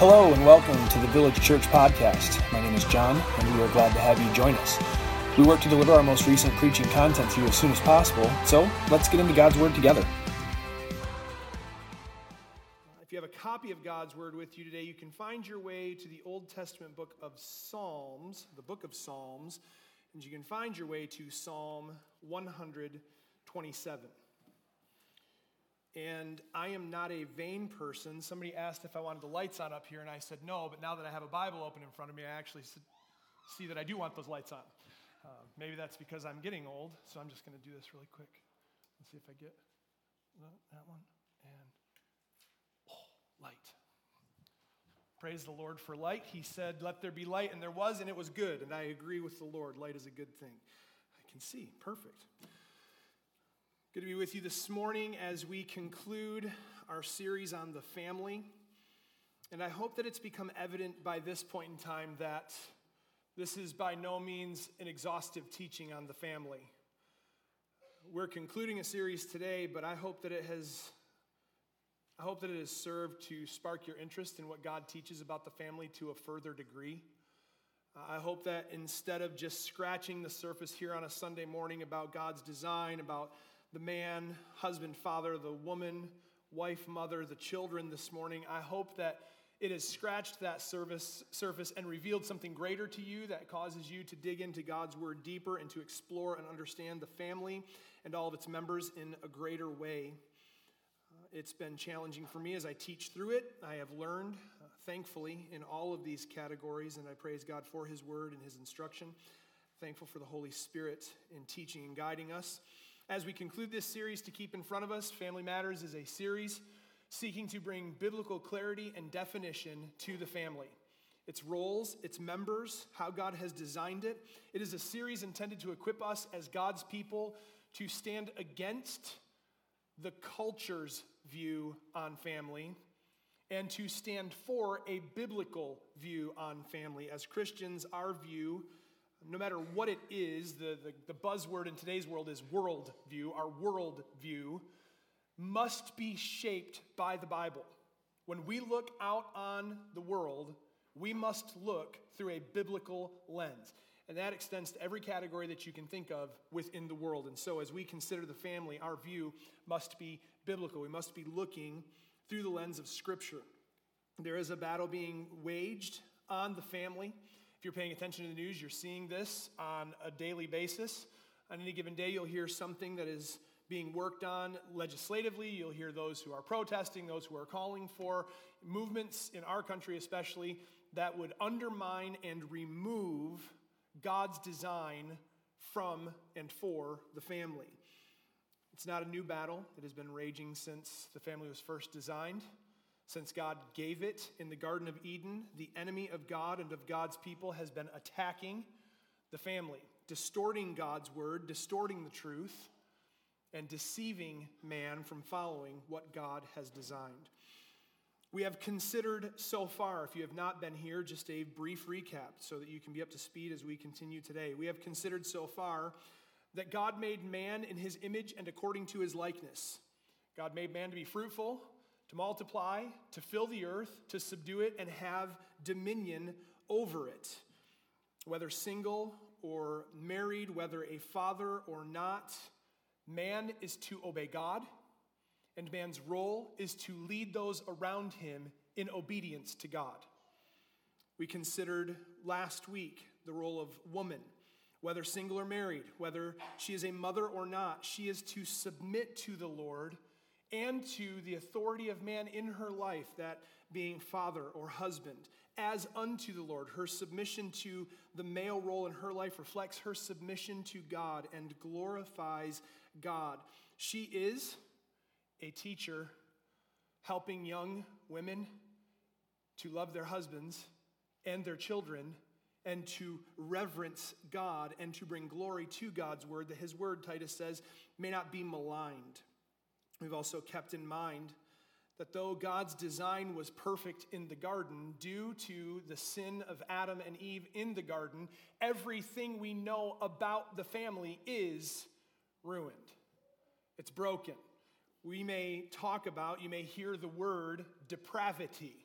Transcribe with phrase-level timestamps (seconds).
[0.00, 2.40] Hello and welcome to the Village Church Podcast.
[2.54, 4.78] My name is John, and we are glad to have you join us.
[5.36, 8.30] We work to deliver our most recent preaching content to you as soon as possible,
[8.46, 10.02] so let's get into God's Word together.
[13.02, 15.60] If you have a copy of God's Word with you today, you can find your
[15.60, 19.60] way to the Old Testament book of Psalms, the book of Psalms,
[20.14, 24.08] and you can find your way to Psalm 127.
[25.96, 28.22] And I am not a vain person.
[28.22, 30.80] Somebody asked if I wanted the lights on up here, and I said no, but
[30.80, 32.62] now that I have a Bible open in front of me, I actually
[33.58, 34.62] see that I do want those lights on.
[35.24, 38.08] Uh, maybe that's because I'm getting old, so I'm just going to do this really
[38.12, 38.30] quick.
[38.98, 39.54] Let's see if I get
[40.72, 41.00] that one.
[41.44, 41.68] And,
[42.88, 43.54] oh, light.
[45.20, 46.24] Praise the Lord for light.
[46.32, 48.62] He said, Let there be light, and there was, and it was good.
[48.62, 49.76] And I agree with the Lord.
[49.76, 50.52] Light is a good thing.
[51.18, 51.70] I can see.
[51.80, 52.24] Perfect.
[53.92, 56.52] Good to be with you this morning as we conclude
[56.88, 58.44] our series on the family.
[59.50, 62.52] And I hope that it's become evident by this point in time that
[63.36, 66.70] this is by no means an exhaustive teaching on the family.
[68.12, 70.90] We're concluding a series today, but I hope that it has
[72.16, 75.44] I hope that it has served to spark your interest in what God teaches about
[75.44, 77.02] the family to a further degree.
[78.08, 82.12] I hope that instead of just scratching the surface here on a Sunday morning about
[82.12, 83.32] God's design, about
[83.72, 86.08] the man, husband, father, the woman,
[86.50, 88.42] wife, mother, the children this morning.
[88.50, 89.18] I hope that
[89.60, 94.02] it has scratched that surface, surface and revealed something greater to you that causes you
[94.04, 97.62] to dig into God's word deeper and to explore and understand the family
[98.04, 100.14] and all of its members in a greater way.
[101.12, 103.52] Uh, it's been challenging for me as I teach through it.
[103.64, 107.86] I have learned, uh, thankfully, in all of these categories, and I praise God for
[107.86, 109.08] His word and His instruction.
[109.80, 111.04] Thankful for the Holy Spirit
[111.36, 112.60] in teaching and guiding us.
[113.10, 116.04] As we conclude this series to keep in front of us, Family Matters is a
[116.04, 116.60] series
[117.08, 120.68] seeking to bring biblical clarity and definition to the family.
[121.26, 124.24] Its roles, its members, how God has designed it.
[124.54, 127.34] It is a series intended to equip us as God's people
[127.74, 129.16] to stand against
[130.00, 132.76] the culture's view on family
[133.50, 137.10] and to stand for a biblical view on family.
[137.10, 138.66] As Christians, our view
[139.28, 143.34] no matter what it is, the, the, the buzzword in today's world is worldview.
[143.36, 144.60] Our worldview
[145.38, 147.64] must be shaped by the Bible.
[148.26, 150.54] When we look out on the world,
[150.94, 153.74] we must look through a biblical lens.
[154.08, 157.26] And that extends to every category that you can think of within the world.
[157.26, 159.32] And so, as we consider the family, our view
[159.68, 160.80] must be biblical.
[160.80, 161.84] We must be looking
[162.28, 163.42] through the lens of Scripture.
[164.18, 167.12] There is a battle being waged on the family.
[167.60, 171.04] If you're paying attention to the news, you're seeing this on a daily basis.
[171.50, 173.38] On any given day, you'll hear something that is
[173.68, 175.50] being worked on legislatively.
[175.50, 178.24] You'll hear those who are protesting, those who are calling for
[178.66, 180.56] movements in our country, especially,
[180.94, 183.46] that would undermine and remove
[184.00, 185.18] God's design
[185.74, 187.68] from and for the family.
[188.72, 192.40] It's not a new battle, it has been raging since the family was first designed.
[193.10, 196.86] Since God gave it in the Garden of Eden, the enemy of God and of
[196.86, 198.62] God's people has been attacking
[199.32, 202.54] the family, distorting God's word, distorting the truth,
[203.52, 207.30] and deceiving man from following what God has designed.
[208.30, 212.38] We have considered so far, if you have not been here, just a brief recap
[212.38, 214.54] so that you can be up to speed as we continue today.
[214.56, 215.94] We have considered so far
[216.54, 219.80] that God made man in his image and according to his likeness.
[220.36, 221.60] God made man to be fruitful
[222.10, 222.82] to multiply,
[223.12, 225.28] to fill the earth, to subdue it, and have
[225.62, 226.34] dominion
[226.68, 227.36] over it.
[228.26, 232.34] Whether single or married, whether a father or not,
[233.06, 234.62] man is to obey God,
[235.56, 240.06] and man's role is to lead those around him in obedience to God.
[241.18, 244.20] We considered last week the role of woman,
[244.80, 249.16] whether single or married, whether she is a mother or not, she is to submit
[249.18, 249.96] to the Lord
[250.52, 253.38] and to the authority of man in her life, that
[253.72, 256.68] being father or husband, as unto the Lord.
[256.74, 261.54] Her submission to the male role in her life reflects her submission to God and
[261.60, 262.62] glorifies
[263.00, 263.38] God.
[263.76, 264.56] She is
[265.40, 266.10] a teacher
[267.02, 268.46] helping young women
[269.58, 270.66] to love their husbands
[271.24, 272.14] and their children
[272.64, 277.34] and to reverence God and to bring glory to God's word, that his word, Titus
[277.34, 277.62] says,
[277.98, 279.20] may not be maligned.
[280.00, 281.32] We've also kept in mind
[281.98, 287.02] that though God's design was perfect in the garden, due to the sin of Adam
[287.06, 288.28] and Eve in the garden,
[288.62, 291.86] everything we know about the family is
[292.42, 292.72] ruined.
[293.78, 294.34] It's broken.
[295.04, 298.76] We may talk about, you may hear the word depravity.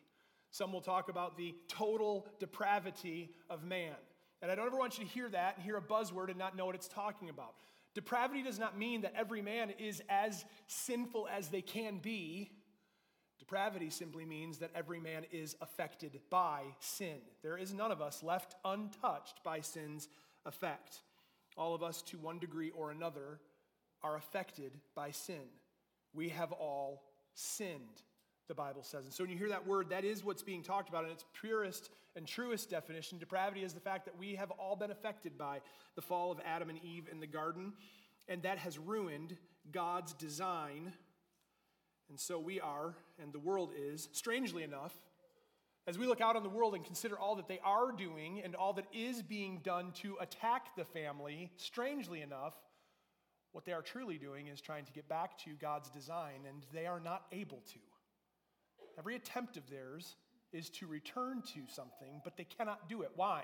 [0.52, 3.96] Some will talk about the total depravity of man.
[4.42, 6.58] And I don't ever want you to hear that and hear a buzzword and not
[6.58, 7.54] know what it's talking about.
[7.96, 12.52] Depravity does not mean that every man is as sinful as they can be.
[13.40, 17.18] Depravity simply means that every man is affected by sin.
[17.42, 20.10] There is none of us left untouched by sin's
[20.46, 21.02] effect.
[21.58, 23.40] All of us, to one degree or another,
[24.04, 25.48] are affected by sin.
[26.14, 27.04] We have all
[27.34, 28.04] sinned,
[28.48, 29.06] the Bible says.
[29.06, 31.26] And so when you hear that word, that is what's being talked about in its
[31.40, 33.18] purest and truest definition.
[33.18, 35.62] Depravity is the fact that we have all been affected by
[35.96, 37.74] the fall of Adam and Eve in the garden,
[38.28, 39.36] and that has ruined
[39.72, 40.94] God's design.
[42.10, 44.94] And so we are, and the world is, strangely enough,
[45.88, 48.56] as we look out on the world and consider all that they are doing and
[48.56, 52.54] all that is being done to attack the family, strangely enough,
[53.52, 56.88] what they are truly doing is trying to get back to God's design, and they
[56.88, 57.80] are not able to.
[58.98, 60.16] Every attempt of theirs
[60.52, 63.12] is to return to something, but they cannot do it.
[63.16, 63.44] Why?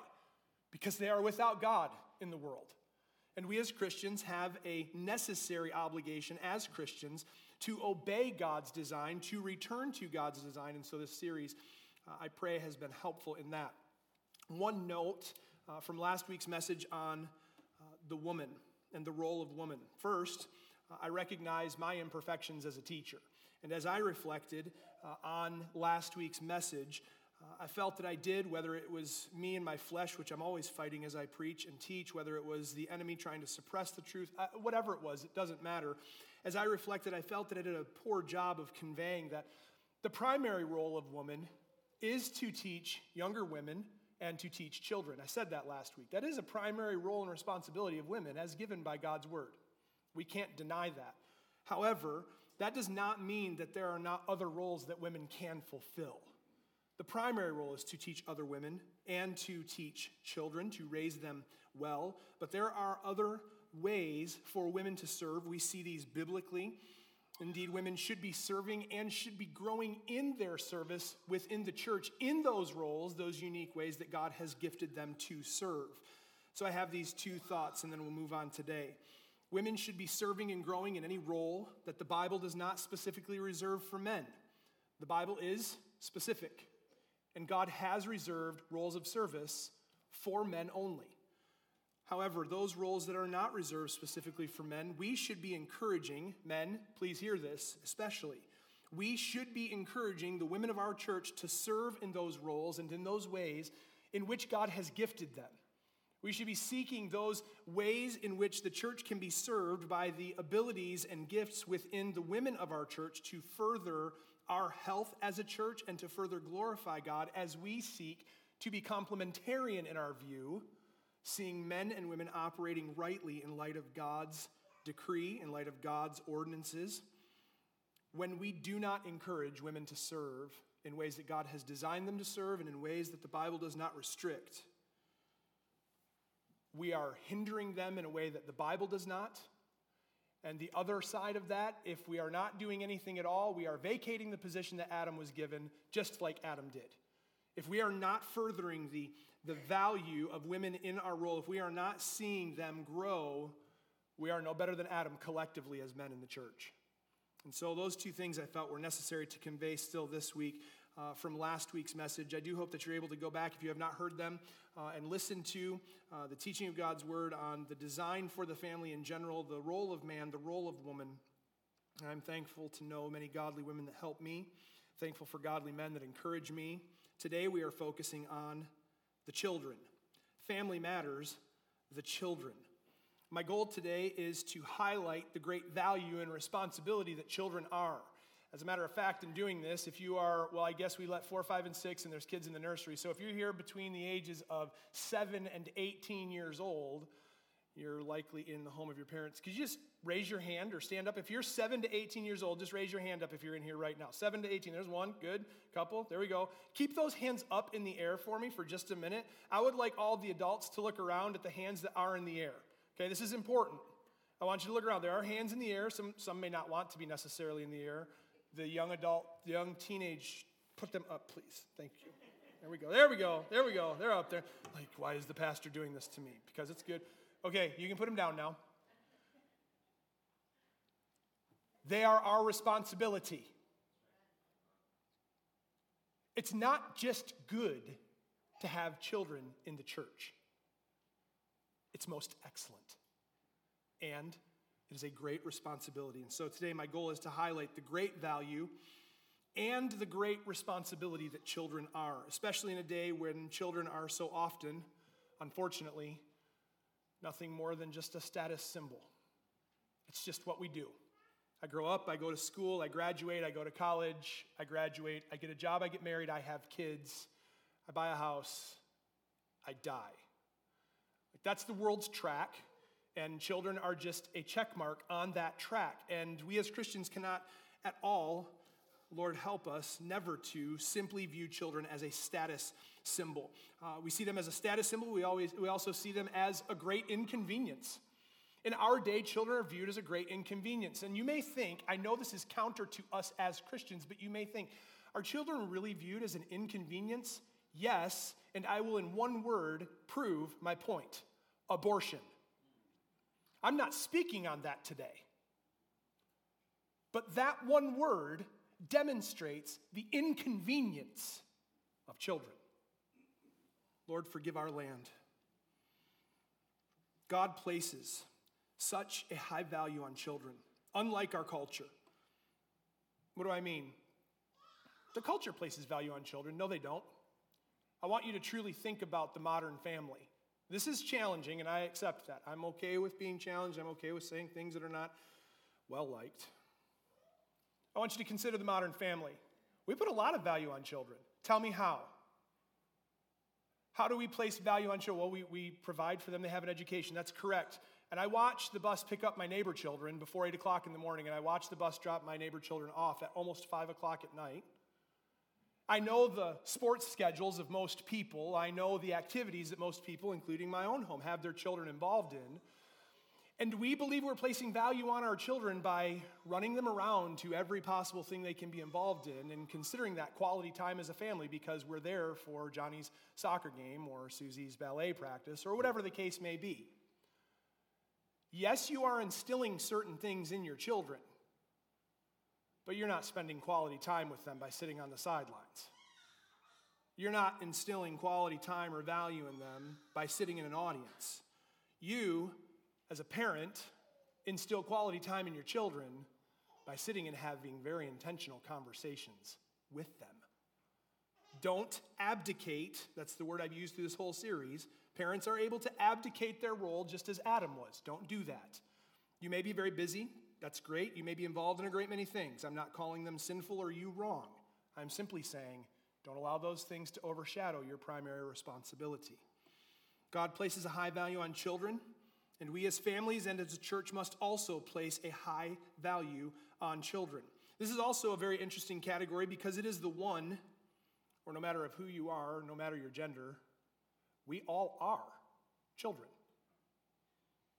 [0.71, 1.89] Because they are without God
[2.21, 2.73] in the world.
[3.37, 7.25] And we as Christians have a necessary obligation as Christians
[7.61, 10.75] to obey God's design, to return to God's design.
[10.75, 11.55] And so this series,
[12.07, 13.71] uh, I pray, has been helpful in that.
[14.47, 15.33] One note
[15.69, 17.29] uh, from last week's message on
[17.79, 18.49] uh, the woman
[18.93, 19.79] and the role of woman.
[19.99, 20.47] First,
[20.89, 23.19] uh, I recognize my imperfections as a teacher.
[23.63, 24.71] And as I reflected
[25.03, 27.03] uh, on last week's message,
[27.41, 30.41] uh, I felt that I did, whether it was me and my flesh, which I'm
[30.41, 33.91] always fighting as I preach and teach, whether it was the enemy trying to suppress
[33.91, 35.95] the truth, uh, whatever it was, it doesn't matter.
[36.43, 39.45] As I reflected, I felt that I did a poor job of conveying that
[40.01, 41.47] the primary role of woman
[42.01, 43.83] is to teach younger women
[44.19, 45.19] and to teach children.
[45.21, 46.07] I said that last week.
[46.11, 49.51] That is a primary role and responsibility of women as given by God's word.
[50.15, 51.15] We can't deny that.
[51.63, 52.25] However,
[52.61, 56.19] that does not mean that there are not other roles that women can fulfill.
[56.99, 61.43] The primary role is to teach other women and to teach children, to raise them
[61.75, 62.17] well.
[62.39, 63.39] But there are other
[63.81, 65.47] ways for women to serve.
[65.47, 66.73] We see these biblically.
[67.41, 72.11] Indeed, women should be serving and should be growing in their service within the church
[72.19, 75.87] in those roles, those unique ways that God has gifted them to serve.
[76.53, 78.93] So I have these two thoughts, and then we'll move on today.
[79.51, 83.39] Women should be serving and growing in any role that the Bible does not specifically
[83.39, 84.25] reserve for men.
[85.01, 86.67] The Bible is specific,
[87.35, 89.71] and God has reserved roles of service
[90.09, 91.17] for men only.
[92.05, 96.79] However, those roles that are not reserved specifically for men, we should be encouraging, men,
[96.97, 98.41] please hear this especially.
[98.93, 102.91] We should be encouraging the women of our church to serve in those roles and
[102.91, 103.71] in those ways
[104.11, 105.45] in which God has gifted them.
[106.23, 110.35] We should be seeking those ways in which the church can be served by the
[110.37, 114.13] abilities and gifts within the women of our church to further
[114.47, 118.25] our health as a church and to further glorify God as we seek
[118.59, 120.61] to be complementarian in our view,
[121.23, 124.47] seeing men and women operating rightly in light of God's
[124.85, 127.01] decree, in light of God's ordinances.
[128.13, 130.51] When we do not encourage women to serve
[130.83, 133.57] in ways that God has designed them to serve and in ways that the Bible
[133.57, 134.63] does not restrict,
[136.73, 139.39] we are hindering them in a way that the Bible does not.
[140.43, 143.67] And the other side of that, if we are not doing anything at all, we
[143.67, 146.95] are vacating the position that Adam was given, just like Adam did.
[147.55, 149.11] If we are not furthering the,
[149.45, 153.51] the value of women in our role, if we are not seeing them grow,
[154.17, 156.73] we are no better than Adam collectively as men in the church.
[157.43, 160.61] And so, those two things I felt were necessary to convey still this week
[160.97, 162.33] uh, from last week's message.
[162.35, 164.39] I do hope that you're able to go back, if you have not heard them,
[164.77, 165.79] uh, and listen to
[166.11, 169.59] uh, the teaching of God's word on the design for the family in general, the
[169.59, 171.07] role of man, the role of woman.
[172.01, 174.47] And I'm thankful to know many godly women that help me,
[174.99, 176.81] thankful for godly men that encourage me.
[177.19, 178.67] Today we are focusing on
[179.25, 179.77] the children.
[180.47, 181.37] Family matters,
[181.95, 182.53] the children.
[183.29, 187.99] My goal today is to highlight the great value and responsibility that children are.
[188.53, 191.07] As a matter of fact, in doing this, if you are, well, I guess we
[191.07, 192.97] let four, five, and six, and there's kids in the nursery.
[192.97, 197.07] So if you're here between the ages of seven and 18 years old,
[197.75, 199.39] you're likely in the home of your parents.
[199.39, 201.17] Could you just raise your hand or stand up?
[201.17, 203.63] If you're seven to 18 years old, just raise your hand up if you're in
[203.63, 204.07] here right now.
[204.11, 205.45] Seven to 18, there's one, good.
[205.73, 206.49] Couple, there we go.
[206.73, 209.25] Keep those hands up in the air for me for just a minute.
[209.49, 212.25] I would like all the adults to look around at the hands that are in
[212.25, 212.55] the air.
[212.99, 213.79] Okay, this is important.
[214.41, 215.01] I want you to look around.
[215.01, 215.89] There are hands in the air.
[215.89, 218.07] Some, some may not want to be necessarily in the air
[218.55, 221.65] the young adult, the young teenage, put them up, please.
[221.77, 222.11] Thank you.
[222.61, 222.91] There we go.
[222.91, 223.45] There we go.
[223.49, 223.95] There we go.
[223.97, 224.43] They're up there.
[224.75, 226.31] Like, why is the pastor doing this to me?
[226.45, 227.01] Because it's good.
[227.43, 228.55] Okay, you can put them down now.
[231.87, 233.43] They are our responsibility.
[236.35, 237.81] It's not just good
[238.61, 240.33] to have children in the church,
[241.93, 242.95] it's most excellent.
[244.01, 244.35] And
[244.91, 246.21] it is a great responsibility.
[246.21, 248.67] And so today, my goal is to highlight the great value
[249.55, 254.29] and the great responsibility that children are, especially in a day when children are so
[254.33, 254.83] often,
[255.39, 256.19] unfortunately,
[257.23, 259.01] nothing more than just a status symbol.
[260.09, 260.87] It's just what we do.
[261.63, 265.23] I grow up, I go to school, I graduate, I go to college, I graduate,
[265.31, 267.27] I get a job, I get married, I have kids,
[267.87, 268.75] I buy a house,
[269.65, 270.15] I die.
[271.43, 272.55] That's the world's track,
[273.17, 275.99] and children are just a check mark on that track.
[276.09, 277.43] And we as Christians cannot
[277.83, 278.49] at all
[279.13, 283.51] Lord, help us never to simply view children as a status symbol.
[283.83, 285.11] Uh, we see them as a status symbol.
[285.11, 287.99] We, always, we also see them as a great inconvenience.
[288.63, 291.03] In our day, children are viewed as a great inconvenience.
[291.03, 294.29] And you may think, I know this is counter to us as Christians, but you
[294.29, 294.69] may think,
[295.13, 297.41] are children really viewed as an inconvenience?
[297.73, 301.23] Yes, and I will, in one word, prove my point
[301.69, 302.19] abortion.
[303.63, 305.23] I'm not speaking on that today.
[307.13, 308.45] But that one word
[308.89, 311.41] demonstrates the inconvenience
[312.07, 312.51] of children.
[314.07, 315.09] Lord, forgive our land.
[317.29, 318.23] God places
[318.77, 320.53] such a high value on children,
[320.95, 321.85] unlike our culture.
[323.35, 323.85] What do I mean?
[325.15, 326.57] The culture places value on children.
[326.57, 327.03] No, they don't.
[328.03, 330.27] I want you to truly think about the modern family.
[330.71, 332.41] This is challenging, and I accept that.
[332.47, 333.77] I'm okay with being challenged.
[333.77, 335.11] I'm okay with saying things that are not
[335.89, 336.45] well liked.
[337.93, 339.33] I want you to consider the modern family.
[339.85, 341.17] We put a lot of value on children.
[341.43, 341.99] Tell me how.
[343.91, 345.19] How do we place value on children?
[345.19, 347.15] Well, we, we provide for them, they have an education.
[347.15, 347.79] That's correct.
[348.09, 350.99] And I watch the bus pick up my neighbor children before 8 o'clock in the
[350.99, 354.23] morning, and I watch the bus drop my neighbor children off at almost 5 o'clock
[354.23, 354.63] at night.
[355.91, 358.55] I know the sports schedules of most people.
[358.55, 362.31] I know the activities that most people, including my own home, have their children involved
[362.31, 362.61] in.
[363.59, 367.81] And we believe we're placing value on our children by running them around to every
[367.81, 371.49] possible thing they can be involved in and considering that quality time as a family
[371.49, 376.39] because we're there for Johnny's soccer game or Susie's ballet practice or whatever the case
[376.39, 376.85] may be.
[378.49, 381.19] Yes, you are instilling certain things in your children,
[382.85, 385.89] but you're not spending quality time with them by sitting on the sidelines.
[387.17, 391.41] You're not instilling quality time or value in them by sitting in an audience.
[391.99, 392.51] You
[393.11, 393.83] as a parent,
[394.45, 396.07] instill quality time in your children
[396.87, 399.57] by sitting and having very intentional conversations
[399.93, 400.29] with them.
[401.61, 404.87] Don't abdicate, that's the word I've used through this whole series.
[405.15, 408.01] Parents are able to abdicate their role just as Adam was.
[408.03, 408.79] Don't do that.
[409.41, 410.29] You may be very busy,
[410.61, 411.17] that's great.
[411.17, 412.63] You may be involved in a great many things.
[412.63, 414.47] I'm not calling them sinful or you wrong.
[414.95, 415.85] I'm simply saying,
[416.23, 419.39] don't allow those things to overshadow your primary responsibility.
[420.31, 421.99] God places a high value on children.
[422.59, 427.01] And we as families and as a church must also place a high value on
[427.01, 427.41] children.
[427.79, 430.59] This is also a very interesting category because it is the one,
[431.47, 433.57] or no matter of who you are, no matter your gender,
[434.45, 435.23] we all are
[435.97, 436.29] children.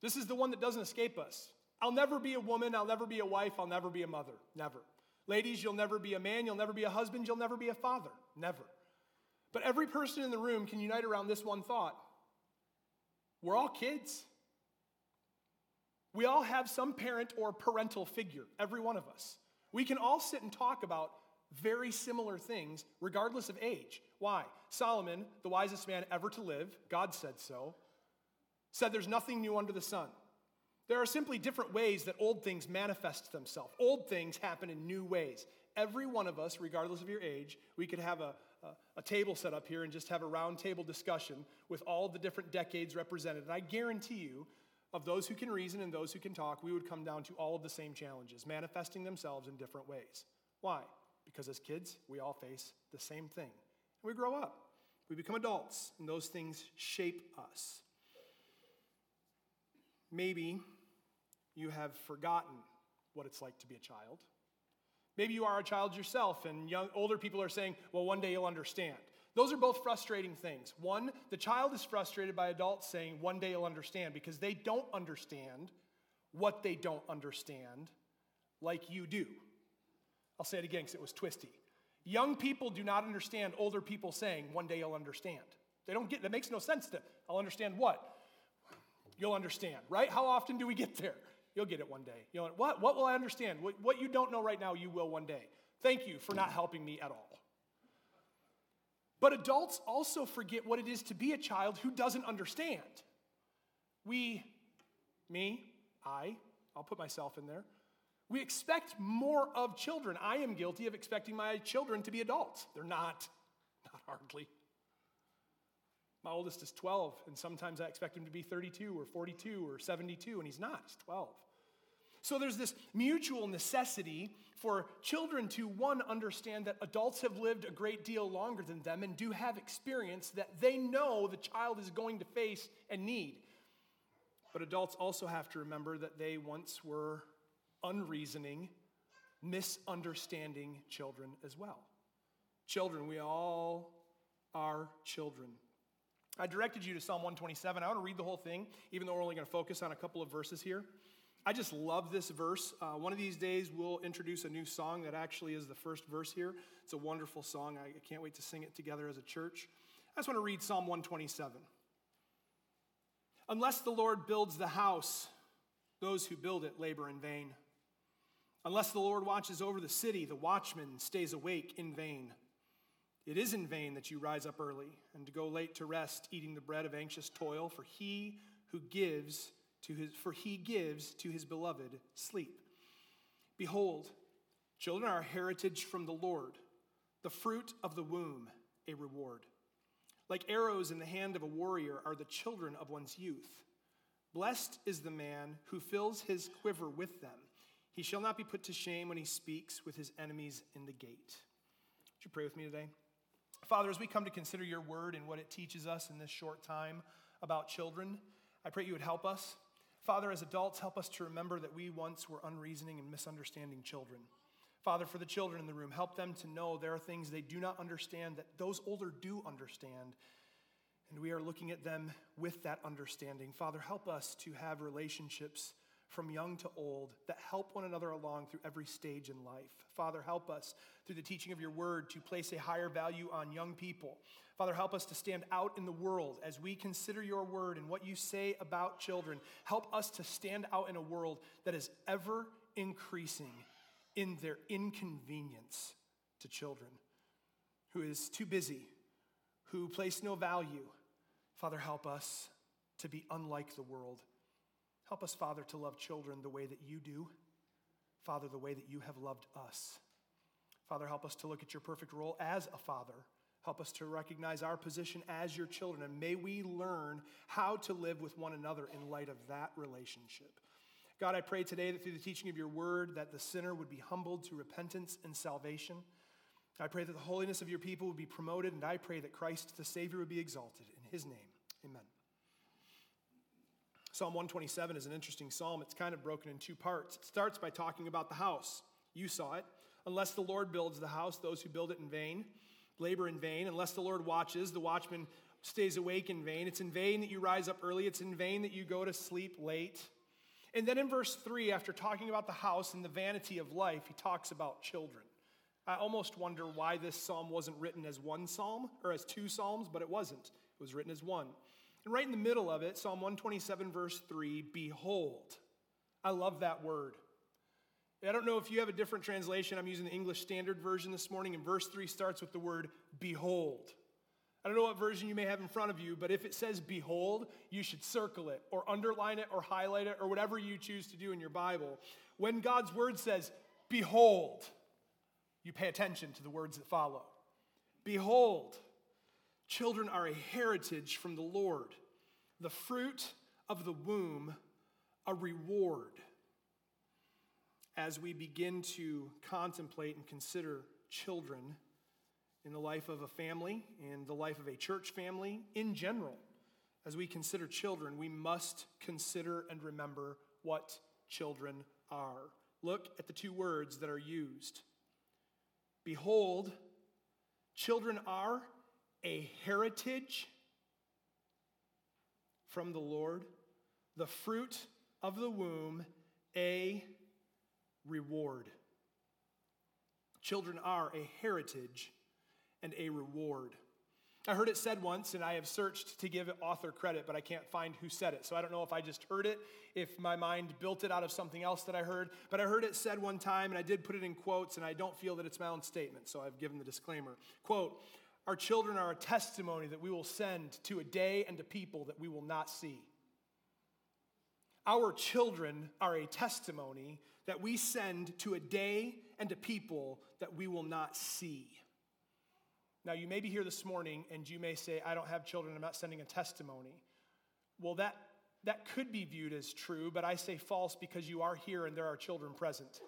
[0.03, 1.53] This is the one that doesn't escape us.
[1.83, 4.33] I'll never be a woman, I'll never be a wife, I'll never be a mother.
[4.55, 4.79] Never.
[5.27, 7.75] Ladies, you'll never be a man, you'll never be a husband, you'll never be a
[7.75, 8.11] father.
[8.37, 8.63] Never.
[9.53, 11.97] But every person in the room can unite around this one thought.
[13.43, 14.25] We're all kids.
[16.15, 19.37] We all have some parent or parental figure, every one of us.
[19.73, 21.11] We can all sit and talk about
[21.61, 24.01] very similar things, regardless of age.
[24.21, 24.45] Why?
[24.69, 27.75] Solomon, the wisest man ever to live, God said so,
[28.71, 30.09] said there's nothing new under the sun.
[30.89, 33.75] There are simply different ways that old things manifest themselves.
[33.79, 35.47] Old things happen in new ways.
[35.77, 39.35] Every one of us, regardless of your age, we could have a, a, a table
[39.35, 42.95] set up here and just have a round table discussion with all the different decades
[42.95, 43.45] represented.
[43.45, 44.47] And I guarantee you
[44.93, 47.35] of those who can reason and those who can talk, we would come down to
[47.35, 50.25] all of the same challenges, manifesting themselves in different ways.
[50.61, 50.81] Why?
[51.25, 53.45] Because as kids, we all face the same thing.
[53.45, 54.59] And we grow up,
[55.09, 57.81] we become adults, and those things shape us.
[60.13, 60.61] Maybe
[61.57, 62.55] you have forgotten
[63.15, 64.21] what it's like to be a child.
[65.19, 68.33] Maybe you are a child yourself, and young, older people are saying, well, one day
[68.33, 68.97] you'll understand.
[69.35, 70.75] Those are both frustrating things.
[70.81, 74.87] One, the child is frustrated by adults saying, one day you'll understand, because they don't
[74.93, 75.71] understand
[76.33, 77.91] what they don't understand
[78.61, 79.27] like you do.
[80.39, 81.51] I'll say it again because it was twisty.
[82.05, 85.41] Young people do not understand older people saying, one day you'll understand.
[85.87, 88.12] They don't get, that makes no sense to, I'll understand what?
[89.19, 90.11] You'll understand, right?
[90.11, 91.15] How often do we get there?
[91.55, 92.27] You'll get it one day.
[92.33, 92.81] You'll, what?
[92.81, 93.61] What will I understand?
[93.61, 95.43] What, what you don't know right now, you will one day.
[95.83, 97.41] Thank you for not helping me at all.
[99.21, 102.83] But adults also forget what it is to be a child who doesn't understand.
[104.05, 104.45] We,
[105.31, 105.65] me,
[106.05, 106.37] I,
[106.75, 107.65] I'll put myself in there.
[108.29, 110.17] We expect more of children.
[110.21, 112.67] I am guilty of expecting my children to be adults.
[112.75, 113.29] They're not,
[113.93, 114.49] not hardly.
[116.25, 119.79] My oldest is 12, and sometimes I expect him to be 32 or 42 or
[119.79, 120.83] 72, and he's not.
[120.87, 121.29] He's 12.
[122.21, 127.73] So there's this mutual necessity for children to, one, understand that adults have lived a
[127.73, 131.91] great deal longer than them and do have experience that they know the child is
[131.91, 133.39] going to face and need.
[134.53, 137.25] But adults also have to remember that they once were
[137.83, 138.69] unreasoning,
[139.43, 141.81] misunderstanding children as well.
[142.69, 143.91] Children, we all
[144.55, 145.49] are children.
[146.39, 147.83] I directed you to Psalm 127.
[147.83, 149.93] I want to read the whole thing, even though we're only going to focus on
[149.93, 150.85] a couple of verses here.
[151.45, 152.73] I just love this verse.
[152.81, 156.07] Uh, one of these days, we'll introduce a new song that actually is the first
[156.07, 156.55] verse here.
[156.85, 157.77] It's a wonderful song.
[157.77, 159.69] I can't wait to sing it together as a church.
[160.17, 161.53] I just want to read Psalm 127.
[163.49, 165.27] Unless the Lord builds the house,
[166.01, 167.55] those who build it labor in vain.
[168.65, 172.33] Unless the Lord watches over the city, the watchman stays awake in vain.
[173.27, 176.55] It is in vain that you rise up early and go late to rest, eating
[176.55, 178.39] the bread of anxious toil, for he
[178.73, 179.53] who gives
[179.83, 182.59] to his, for he gives to his beloved sleep.
[183.59, 184.09] Behold,
[184.79, 186.59] children are a heritage from the Lord,
[187.23, 188.49] the fruit of the womb,
[188.89, 189.47] a reward.
[190.29, 193.51] Like arrows in the hand of a warrior are the children of one's youth.
[194.35, 197.31] Blessed is the man who fills his quiver with them.
[197.95, 200.93] He shall not be put to shame when he speaks with his enemies in the
[200.93, 201.11] gate.
[202.17, 202.87] Would you pray with me today?
[203.73, 206.29] Father, as we come to consider your word and what it teaches us in this
[206.29, 207.03] short time
[207.43, 208.19] about children,
[208.67, 209.57] I pray you would help us.
[210.05, 214.21] Father, as adults, help us to remember that we once were unreasoning and misunderstanding children.
[214.85, 217.41] Father, for the children in the room, help them to know there are things they
[217.41, 220.17] do not understand that those older do understand.
[221.11, 223.55] And we are looking at them with that understanding.
[223.57, 225.73] Father, help us to have relationships
[226.13, 229.63] from young to old that help one another along through every stage in life.
[229.97, 230.75] Father, help us
[231.07, 234.19] through the teaching of your word to place a higher value on young people.
[234.59, 237.89] Father, help us to stand out in the world as we consider your word and
[237.89, 239.41] what you say about children.
[239.65, 242.47] Help us to stand out in a world that is ever
[242.77, 243.53] increasing
[244.15, 245.95] in their inconvenience
[246.41, 246.91] to children,
[247.95, 248.89] who is too busy,
[249.71, 250.87] who place no value.
[251.57, 252.51] Father, help us
[252.99, 254.21] to be unlike the world.
[255.13, 257.29] Help us, Father, to love children the way that you do.
[258.25, 259.99] Father, the way that you have loved us.
[260.89, 263.27] Father, help us to look at your perfect role as a father.
[263.63, 267.93] Help us to recognize our position as your children, and may we learn how to
[267.93, 270.59] live with one another in light of that relationship.
[271.21, 273.91] God, I pray today that through the teaching of your word, that the sinner would
[273.91, 275.97] be humbled to repentance and salvation.
[276.81, 279.33] I pray that the holiness of your people would be promoted, and I pray that
[279.33, 280.87] Christ the Savior would be exalted.
[280.97, 281.51] In his name,
[281.85, 282.01] amen.
[284.13, 285.83] Psalm 127 is an interesting psalm.
[285.83, 287.17] It's kind of broken in two parts.
[287.17, 288.83] It starts by talking about the house.
[289.15, 289.65] You saw it.
[290.07, 292.45] Unless the Lord builds the house, those who build it in vain
[293.03, 293.67] labor in vain.
[293.67, 295.27] Unless the Lord watches, the watchman
[295.61, 296.67] stays awake in vain.
[296.67, 299.13] It's in vain that you rise up early, it's in vain that you go to
[299.13, 300.01] sleep late.
[300.75, 304.03] And then in verse 3, after talking about the house and the vanity of life,
[304.09, 305.25] he talks about children.
[305.87, 309.89] I almost wonder why this psalm wasn't written as one psalm or as two psalms,
[309.93, 310.45] but it wasn't.
[310.45, 311.49] It was written as one.
[312.05, 315.57] And right in the middle of it, Psalm 127, verse 3 Behold.
[316.25, 317.17] I love that word.
[318.27, 319.79] I don't know if you have a different translation.
[319.79, 322.89] I'm using the English Standard Version this morning, and verse 3 starts with the word
[323.19, 323.89] behold.
[324.65, 326.55] I don't know what version you may have in front of you, but if it
[326.55, 330.79] says behold, you should circle it or underline it or highlight it or whatever you
[330.79, 331.99] choose to do in your Bible.
[332.37, 333.51] When God's word says
[333.89, 334.65] behold,
[335.65, 337.23] you pay attention to the words that follow.
[338.05, 338.77] Behold,
[339.73, 341.95] Children are a heritage from the Lord,
[342.61, 343.27] the fruit
[343.71, 344.55] of the womb,
[345.27, 346.13] a reward.
[347.97, 351.77] As we begin to contemplate and consider children
[352.67, 356.37] in the life of a family, in the life of a church family in general,
[357.07, 360.99] as we consider children, we must consider and remember what
[361.31, 361.77] children
[362.11, 362.51] are.
[362.83, 364.83] Look at the two words that are used.
[366.05, 366.71] Behold,
[367.75, 368.61] children are
[369.25, 370.49] a heritage
[372.69, 373.45] from the Lord,
[374.17, 374.79] the fruit
[375.23, 376.05] of the womb,
[376.57, 377.05] a
[378.07, 378.67] reward.
[380.41, 382.13] Children are a heritage
[382.83, 383.71] and a reward.
[384.49, 387.41] I heard it said once, and I have searched to give author credit, but I
[387.41, 388.45] can't find who said it.
[388.45, 389.61] So I don't know if I just heard it,
[389.95, 392.31] if my mind built it out of something else that I heard.
[392.51, 394.85] But I heard it said one time, and I did put it in quotes, and
[394.85, 397.37] I don't feel that it's my own statement, so I've given the disclaimer.
[397.63, 398.03] Quote
[398.47, 402.07] Our children are a testimony that we will send to a day and to people
[402.07, 403.01] that we will not see.
[404.87, 410.55] Our children are a testimony that we send to a day and to people that
[410.57, 411.69] we will not see.
[413.05, 415.75] Now, you may be here this morning and you may say, I don't have children,
[415.75, 417.01] I'm not sending a testimony.
[417.81, 418.17] Well, that,
[418.65, 421.97] that could be viewed as true, but I say false because you are here and
[421.97, 423.01] there are children present.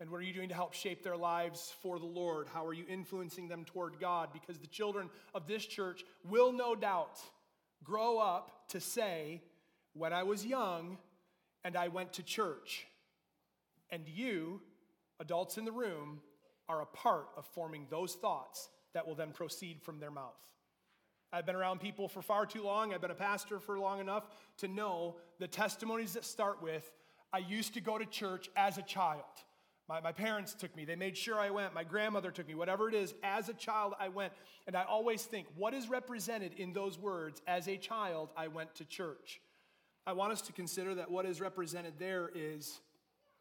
[0.00, 2.48] And what are you doing to help shape their lives for the Lord?
[2.52, 4.30] How are you influencing them toward God?
[4.32, 7.20] Because the children of this church will no doubt
[7.84, 9.42] grow up to say,
[9.92, 10.96] When I was young
[11.64, 12.86] and I went to church.
[13.90, 14.62] And you,
[15.20, 16.20] adults in the room,
[16.68, 20.40] are a part of forming those thoughts that will then proceed from their mouth.
[21.32, 22.94] I've been around people for far too long.
[22.94, 26.90] I've been a pastor for long enough to know the testimonies that start with
[27.32, 29.22] I used to go to church as a child.
[29.90, 30.84] My, my parents took me.
[30.84, 31.74] They made sure I went.
[31.74, 32.54] My grandmother took me.
[32.54, 34.32] Whatever it is, as a child, I went.
[34.68, 37.42] And I always think, what is represented in those words?
[37.48, 39.40] As a child, I went to church.
[40.06, 42.78] I want us to consider that what is represented there is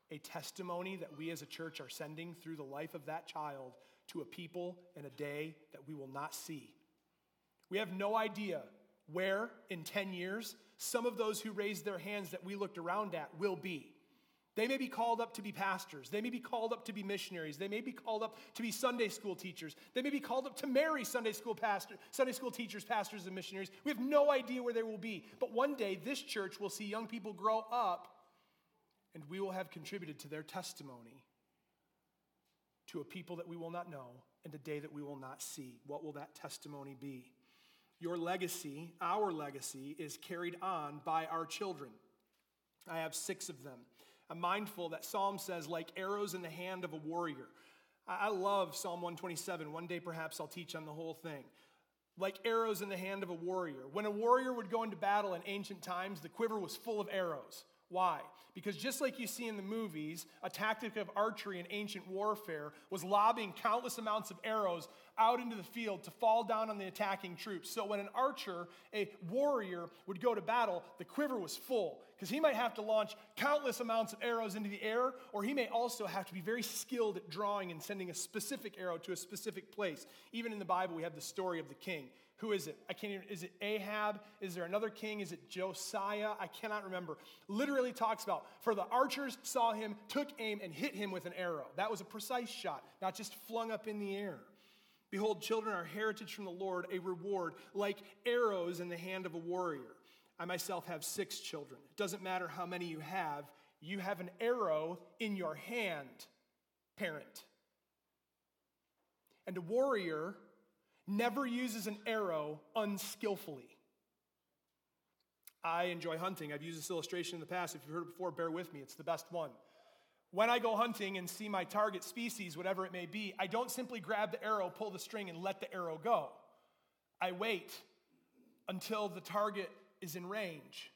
[0.09, 3.73] a testimony that we as a church are sending through the life of that child
[4.07, 6.71] to a people in a day that we will not see.
[7.69, 8.63] We have no idea
[9.13, 13.13] where in 10 years some of those who raised their hands that we looked around
[13.13, 13.91] at will be.
[14.55, 16.09] They may be called up to be pastors.
[16.09, 17.57] They may be called up to be missionaries.
[17.57, 19.75] They may be called up to be Sunday school teachers.
[19.93, 23.35] They may be called up to marry Sunday school pastor, Sunday school teachers, pastors, and
[23.35, 23.71] missionaries.
[23.83, 25.25] We have no idea where they will be.
[25.39, 28.07] But one day, this church will see young people grow up,
[29.15, 31.23] and we will have contributed to their testimony
[32.87, 34.09] to a people that we will not know
[34.43, 35.79] and a day that we will not see.
[35.85, 37.31] What will that testimony be?
[37.99, 41.91] Your legacy, our legacy, is carried on by our children.
[42.87, 43.79] I have six of them.
[44.29, 47.47] I'm mindful that Psalm says, like arrows in the hand of a warrior.
[48.07, 49.71] I love Psalm 127.
[49.71, 51.43] One day, perhaps, I'll teach on the whole thing.
[52.17, 53.87] Like arrows in the hand of a warrior.
[53.91, 57.07] When a warrior would go into battle in ancient times, the quiver was full of
[57.11, 57.65] arrows.
[57.89, 58.19] Why?
[58.53, 62.73] Because just like you see in the movies, a tactic of archery in ancient warfare
[62.89, 64.87] was lobbing countless amounts of arrows
[65.19, 67.69] out into the field to fall down on the attacking troops.
[67.69, 72.29] So when an archer, a warrior, would go to battle, the quiver was full because
[72.29, 75.67] he might have to launch countless amounts of arrows into the air, or he may
[75.67, 79.15] also have to be very skilled at drawing and sending a specific arrow to a
[79.15, 80.05] specific place.
[80.33, 82.07] Even in the Bible, we have the story of the king.
[82.39, 82.77] Who is it?
[82.89, 84.21] I can't even, is it Ahab?
[84.39, 85.19] Is there another king?
[85.19, 86.31] Is it Josiah?
[86.39, 87.17] I cannot remember.
[87.49, 91.33] Literally talks about, for the archers saw him, took aim, and hit him with an
[91.33, 91.67] arrow.
[91.75, 94.39] That was a precise shot, not just flung up in the air.
[95.11, 99.33] Behold, children are heritage from the Lord, a reward, like arrows in the hand of
[99.33, 99.95] a warrior.
[100.39, 101.79] I myself have six children.
[101.83, 103.45] It doesn't matter how many you have,
[103.81, 106.27] you have an arrow in your hand,
[106.97, 107.45] parent.
[109.47, 110.35] And a warrior
[111.07, 113.67] never uses an arrow unskillfully.
[115.63, 116.53] I enjoy hunting.
[116.53, 117.75] I've used this illustration in the past.
[117.75, 118.79] If you've heard it before, bear with me.
[118.79, 119.49] It's the best one.
[120.31, 123.71] When I go hunting and see my target species, whatever it may be, I don't
[123.71, 126.29] simply grab the arrow, pull the string, and let the arrow go.
[127.19, 127.71] I wait
[128.67, 129.69] until the target
[130.01, 130.91] is in range,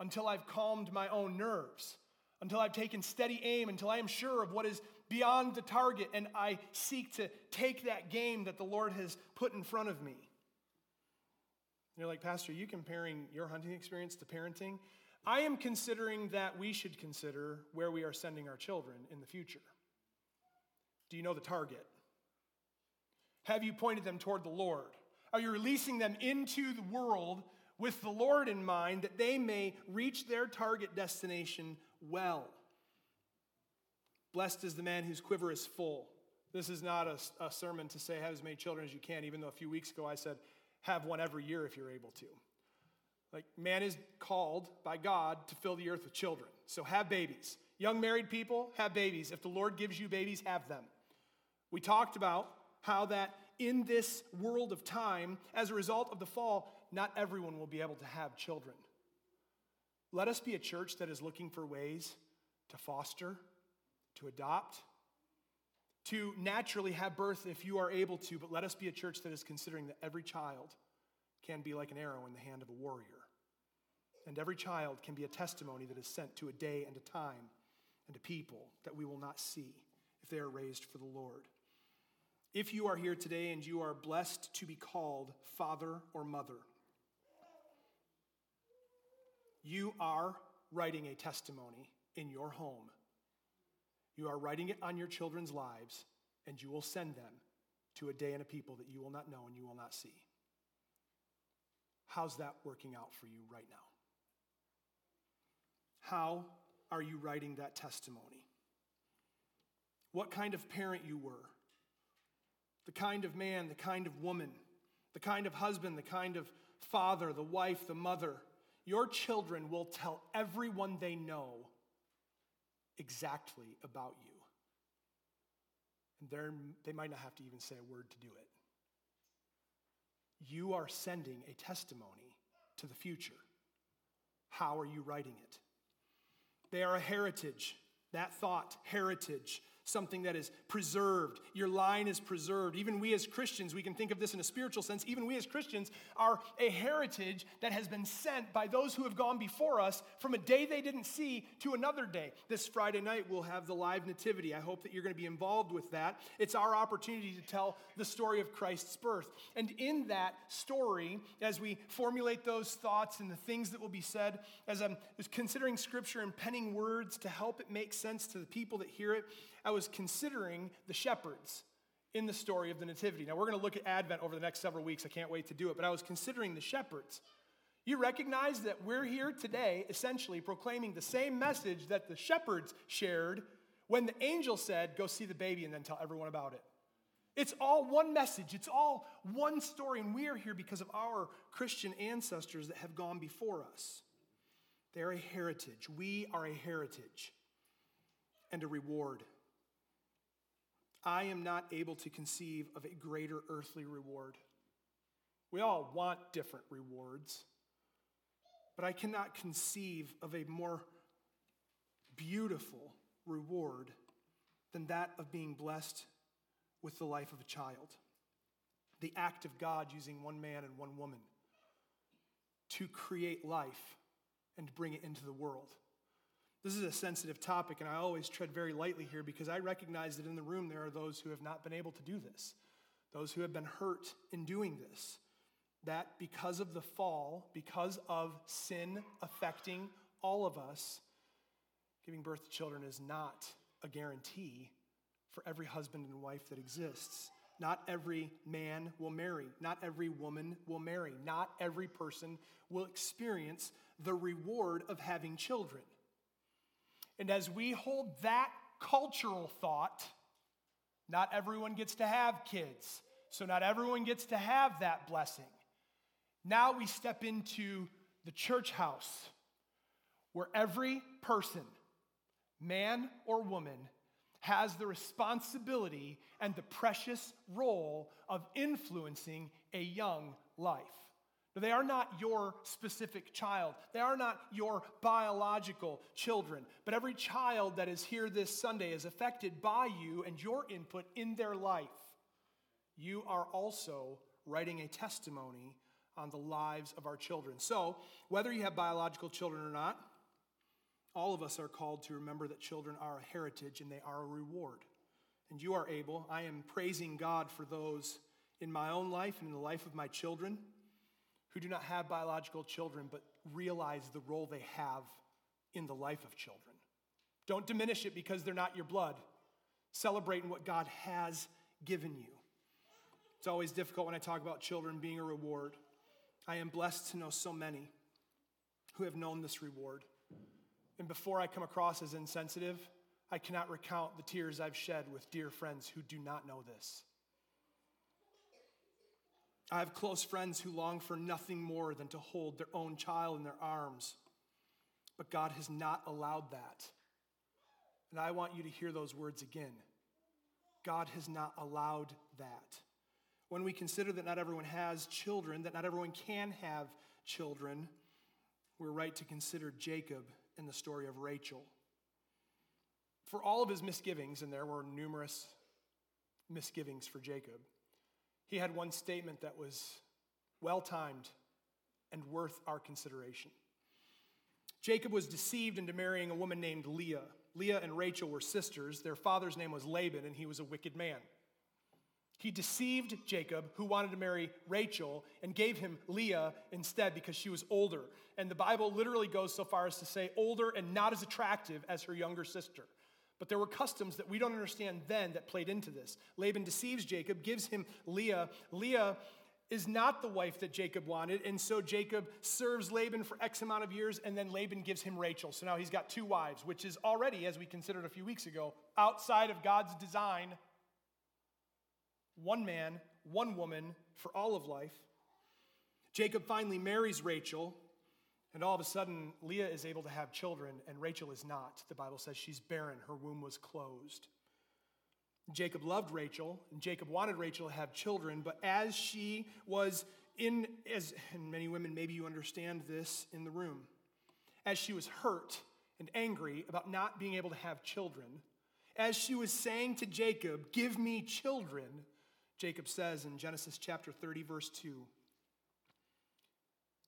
[0.00, 1.96] until I've calmed my own nerves,
[2.42, 6.08] until I've taken steady aim, until I am sure of what is beyond the target,
[6.12, 10.02] and I seek to take that game that the Lord has put in front of
[10.02, 10.16] me.
[11.96, 14.78] You're like, Pastor, are you comparing your hunting experience to parenting?
[15.26, 19.26] I am considering that we should consider where we are sending our children in the
[19.26, 19.58] future.
[21.10, 21.84] Do you know the target?
[23.44, 24.96] Have you pointed them toward the Lord?
[25.32, 27.42] Are you releasing them into the world
[27.78, 32.48] with the Lord in mind that they may reach their target destination well?
[34.32, 36.06] Blessed is the man whose quiver is full.
[36.52, 39.24] This is not a, a sermon to say have as many children as you can,
[39.24, 40.36] even though a few weeks ago I said
[40.82, 42.26] have one every year if you're able to.
[43.36, 46.48] Like, man is called by God to fill the earth with children.
[46.64, 47.58] So have babies.
[47.76, 49.30] Young married people, have babies.
[49.30, 50.82] If the Lord gives you babies, have them.
[51.70, 56.24] We talked about how that in this world of time, as a result of the
[56.24, 58.74] fall, not everyone will be able to have children.
[60.12, 62.14] Let us be a church that is looking for ways
[62.70, 63.36] to foster,
[64.18, 64.78] to adopt,
[66.06, 69.20] to naturally have birth if you are able to, but let us be a church
[69.24, 70.70] that is considering that every child
[71.46, 73.04] can be like an arrow in the hand of a warrior.
[74.26, 77.10] And every child can be a testimony that is sent to a day and a
[77.10, 77.50] time
[78.08, 79.74] and a people that we will not see
[80.22, 81.42] if they are raised for the Lord.
[82.54, 86.58] If you are here today and you are blessed to be called father or mother,
[89.62, 90.34] you are
[90.72, 92.90] writing a testimony in your home.
[94.16, 96.06] You are writing it on your children's lives,
[96.46, 97.32] and you will send them
[97.96, 99.92] to a day and a people that you will not know and you will not
[99.92, 100.14] see.
[102.06, 103.95] How's that working out for you right now?
[106.10, 106.44] How
[106.92, 108.44] are you writing that testimony?
[110.12, 111.44] What kind of parent you were,
[112.86, 114.50] the kind of man, the kind of woman,
[115.14, 116.46] the kind of husband, the kind of
[116.92, 118.34] father, the wife, the mother.
[118.84, 121.54] Your children will tell everyone they know
[122.98, 124.30] exactly about you.
[126.20, 126.30] And
[126.84, 128.48] they might not have to even say a word to do it.
[130.48, 132.36] You are sending a testimony
[132.76, 133.34] to the future.
[134.48, 135.58] How are you writing it?
[136.70, 137.76] They are a heritage.
[138.12, 141.40] That thought, heritage, something that is preserved.
[141.54, 142.76] Your line is preserved.
[142.76, 145.36] Even we as Christians, we can think of this in a spiritual sense, even we
[145.36, 149.80] as Christians are a heritage that has been sent by those who have gone before
[149.80, 152.32] us from a day they didn't see to another day.
[152.48, 154.54] This Friday night, we'll have the live nativity.
[154.54, 156.20] I hope that you're going to be involved with that.
[156.38, 159.32] It's our opportunity to tell the story of Christ's birth.
[159.54, 164.00] And in that story, as we formulate those thoughts and the things that will be
[164.00, 164.96] said, as I'm
[165.30, 169.14] considering scripture and penning words to help it make sense to the people that hear
[169.14, 169.24] it,
[169.66, 171.64] I was considering the shepherds
[172.14, 173.24] in the story of the Nativity.
[173.26, 175.04] Now, we're going to look at Advent over the next several weeks.
[175.04, 177.20] I can't wait to do it, but I was considering the shepherds.
[177.84, 183.42] You recognize that we're here today essentially proclaiming the same message that the shepherds shared
[183.88, 186.62] when the angel said, Go see the baby and then tell everyone about it.
[187.34, 191.28] It's all one message, it's all one story, and we are here because of our
[191.50, 194.02] Christian ancestors that have gone before us.
[194.94, 195.88] They're a heritage.
[195.98, 197.32] We are a heritage
[198.52, 199.24] and a reward.
[201.06, 204.36] I am not able to conceive of a greater earthly reward.
[205.52, 207.44] We all want different rewards,
[208.74, 210.82] but I cannot conceive of a more
[212.16, 212.92] beautiful
[213.24, 213.92] reward
[214.72, 216.04] than that of being blessed
[216.82, 217.94] with the life of a child.
[219.00, 221.20] The act of God using one man and one woman
[222.70, 223.96] to create life
[224.58, 225.76] and bring it into the world.
[226.66, 230.16] This is a sensitive topic, and I always tread very lightly here because I recognize
[230.16, 232.54] that in the room there are those who have not been able to do this,
[233.12, 235.18] those who have been hurt in doing this.
[235.84, 239.90] That because of the fall, because of sin affecting
[240.22, 240.98] all of us,
[242.04, 243.46] giving birth to children is not
[243.84, 244.72] a guarantee
[245.30, 247.30] for every husband and wife that exists.
[247.60, 249.46] Not every man will marry.
[249.60, 251.12] Not every woman will marry.
[251.24, 252.38] Not every person
[252.70, 253.70] will experience
[254.02, 255.84] the reward of having children.
[257.18, 258.50] And as we hold that
[258.80, 260.04] cultural thought,
[261.08, 263.02] not everyone gets to have kids.
[263.30, 265.44] So, not everyone gets to have that blessing.
[266.44, 267.88] Now we step into
[268.24, 269.28] the church house
[270.32, 271.62] where every person,
[272.60, 273.88] man or woman,
[274.40, 280.82] has the responsibility and the precious role of influencing a young life.
[281.60, 283.74] They are not your specific child.
[283.94, 286.66] They are not your biological children.
[286.84, 291.06] But every child that is here this Sunday is affected by you and your input
[291.16, 291.86] in their life.
[292.98, 295.72] You are also writing a testimony
[296.18, 297.58] on the lives of our children.
[297.58, 297.96] So,
[298.28, 299.98] whether you have biological children or not,
[301.14, 304.22] all of us are called to remember that children are a heritage and they are
[304.22, 304.80] a reward.
[305.50, 308.18] And you are able, I am praising God for those
[308.60, 310.58] in my own life and in the life of my children
[311.56, 313.22] who do not have biological children but
[313.54, 315.04] realize the role they have
[315.72, 316.76] in the life of children.
[317.46, 319.14] Don't diminish it because they're not your blood.
[319.90, 321.48] Celebrate in what God has
[321.82, 322.28] given you.
[323.38, 325.78] It's always difficult when I talk about children being a reward.
[326.46, 327.90] I am blessed to know so many
[328.98, 330.04] who have known this reward.
[330.98, 332.86] And before I come across as insensitive,
[333.32, 337.05] I cannot recount the tears I've shed with dear friends who do not know this.
[339.70, 343.38] I have close friends who long for nothing more than to hold their own child
[343.38, 344.14] in their arms.
[345.16, 346.84] But God has not allowed that.
[348.10, 349.72] And I want you to hear those words again.
[350.84, 352.76] God has not allowed that.
[353.48, 356.86] When we consider that not everyone has children, that not everyone can have
[357.24, 357.88] children,
[358.78, 360.24] we're right to consider Jacob
[360.58, 361.62] in the story of Rachel.
[363.24, 365.46] For all of his misgivings, and there were numerous
[366.48, 367.58] misgivings for Jacob,
[368.48, 369.98] he had one statement that was
[370.60, 371.28] well timed
[372.12, 373.50] and worth our consideration.
[374.82, 377.22] Jacob was deceived into marrying a woman named Leah.
[377.54, 379.00] Leah and Rachel were sisters.
[379.00, 381.16] Their father's name was Laban, and he was a wicked man.
[382.38, 387.48] He deceived Jacob, who wanted to marry Rachel, and gave him Leah instead because she
[387.48, 388.02] was older.
[388.36, 391.82] And the Bible literally goes so far as to say older and not as attractive
[391.88, 392.84] as her younger sister.
[393.38, 396.16] But there were customs that we don't understand then that played into this.
[396.36, 398.48] Laban deceives Jacob, gives him Leah.
[398.72, 399.16] Leah
[399.68, 403.82] is not the wife that Jacob wanted, and so Jacob serves Laban for X amount
[403.84, 405.52] of years, and then Laban gives him Rachel.
[405.52, 408.46] So now he's got two wives, which is already, as we considered a few weeks
[408.46, 410.50] ago, outside of God's design.
[412.42, 414.94] One man, one woman for all of life.
[416.12, 417.74] Jacob finally marries Rachel,
[418.56, 421.82] and all of a sudden, Leah is able to have children, and Rachel is not.
[421.90, 424.28] The Bible says she's barren, her womb was closed.
[425.52, 430.06] Jacob loved Rachel, and Jacob wanted Rachel to have children, but as she was
[430.38, 433.80] in, as and many women, maybe you understand this in the room,
[434.64, 435.60] as she was hurt
[436.00, 438.40] and angry about not being able to have children,
[438.96, 442.06] as she was saying to Jacob, Give me children,
[442.56, 445.06] Jacob says in Genesis chapter 30, verse 2,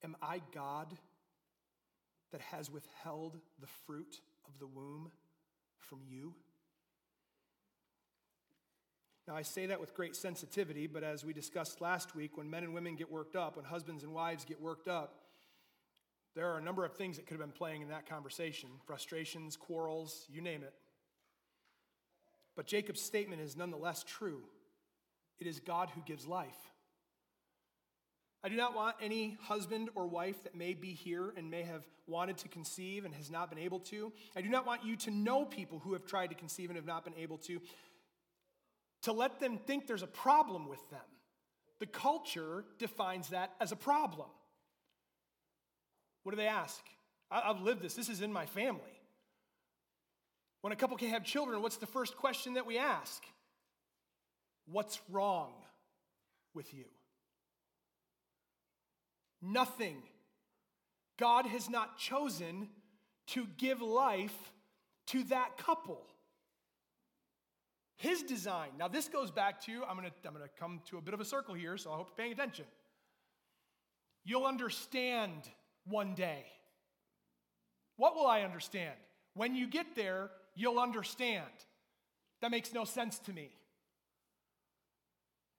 [0.05, 0.95] Am I God
[2.33, 5.11] that has withheld the fruit of the womb
[5.79, 6.35] from you?
[9.27, 12.65] Now, I say that with great sensitivity, but as we discussed last week, when men
[12.65, 15.17] and women get worked up, when husbands and wives get worked up,
[16.35, 19.57] there are a number of things that could have been playing in that conversation frustrations,
[19.57, 20.73] quarrels, you name it.
[22.57, 24.43] But Jacob's statement is nonetheless true
[25.39, 26.57] it is God who gives life.
[28.49, 31.85] I do not want any husband or wife that may be here and may have
[32.07, 34.11] wanted to conceive and has not been able to.
[34.35, 36.87] I do not want you to know people who have tried to conceive and have
[36.87, 37.61] not been able to
[39.03, 41.05] to let them think there's a problem with them.
[41.79, 44.29] The culture defines that as a problem.
[46.23, 46.81] What do they ask?
[47.31, 48.81] I've lived this, this is in my family.
[50.63, 53.23] When a couple can have children, what's the first question that we ask?
[54.65, 55.53] What's wrong
[56.55, 56.87] with you?
[59.41, 60.03] Nothing.
[61.19, 62.69] God has not chosen
[63.29, 64.53] to give life
[65.09, 66.01] to that couple.
[67.97, 68.71] His design.
[68.79, 71.25] Now, this goes back to, I'm to I'm to come to a bit of a
[71.25, 72.65] circle here, so I hope you're paying attention.
[74.25, 75.33] You'll understand
[75.85, 76.45] one day.
[77.97, 78.95] What will I understand?
[79.35, 81.47] When you get there, you'll understand.
[82.41, 83.51] That makes no sense to me.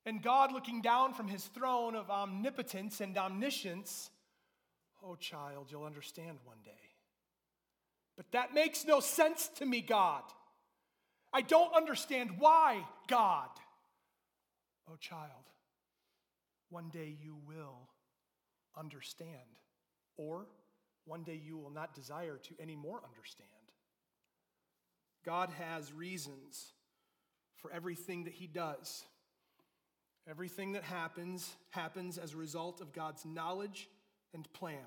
[0.06, 4.10] And God, looking down from his throne of omnipotence and omniscience,
[5.04, 6.72] oh, child, you'll understand one day.
[8.18, 10.24] But that makes no sense to me, God.
[11.32, 13.50] I don't understand why, God.
[14.92, 15.30] Oh, child,
[16.70, 17.88] one day you will
[18.78, 19.60] understand,
[20.18, 20.48] or
[21.06, 23.50] one day you will not desire to any more understand.
[25.26, 26.74] God has reasons
[27.56, 29.04] for everything that He does.
[30.28, 33.90] Everything that happens happens as a result of God's knowledge
[34.34, 34.86] and plan,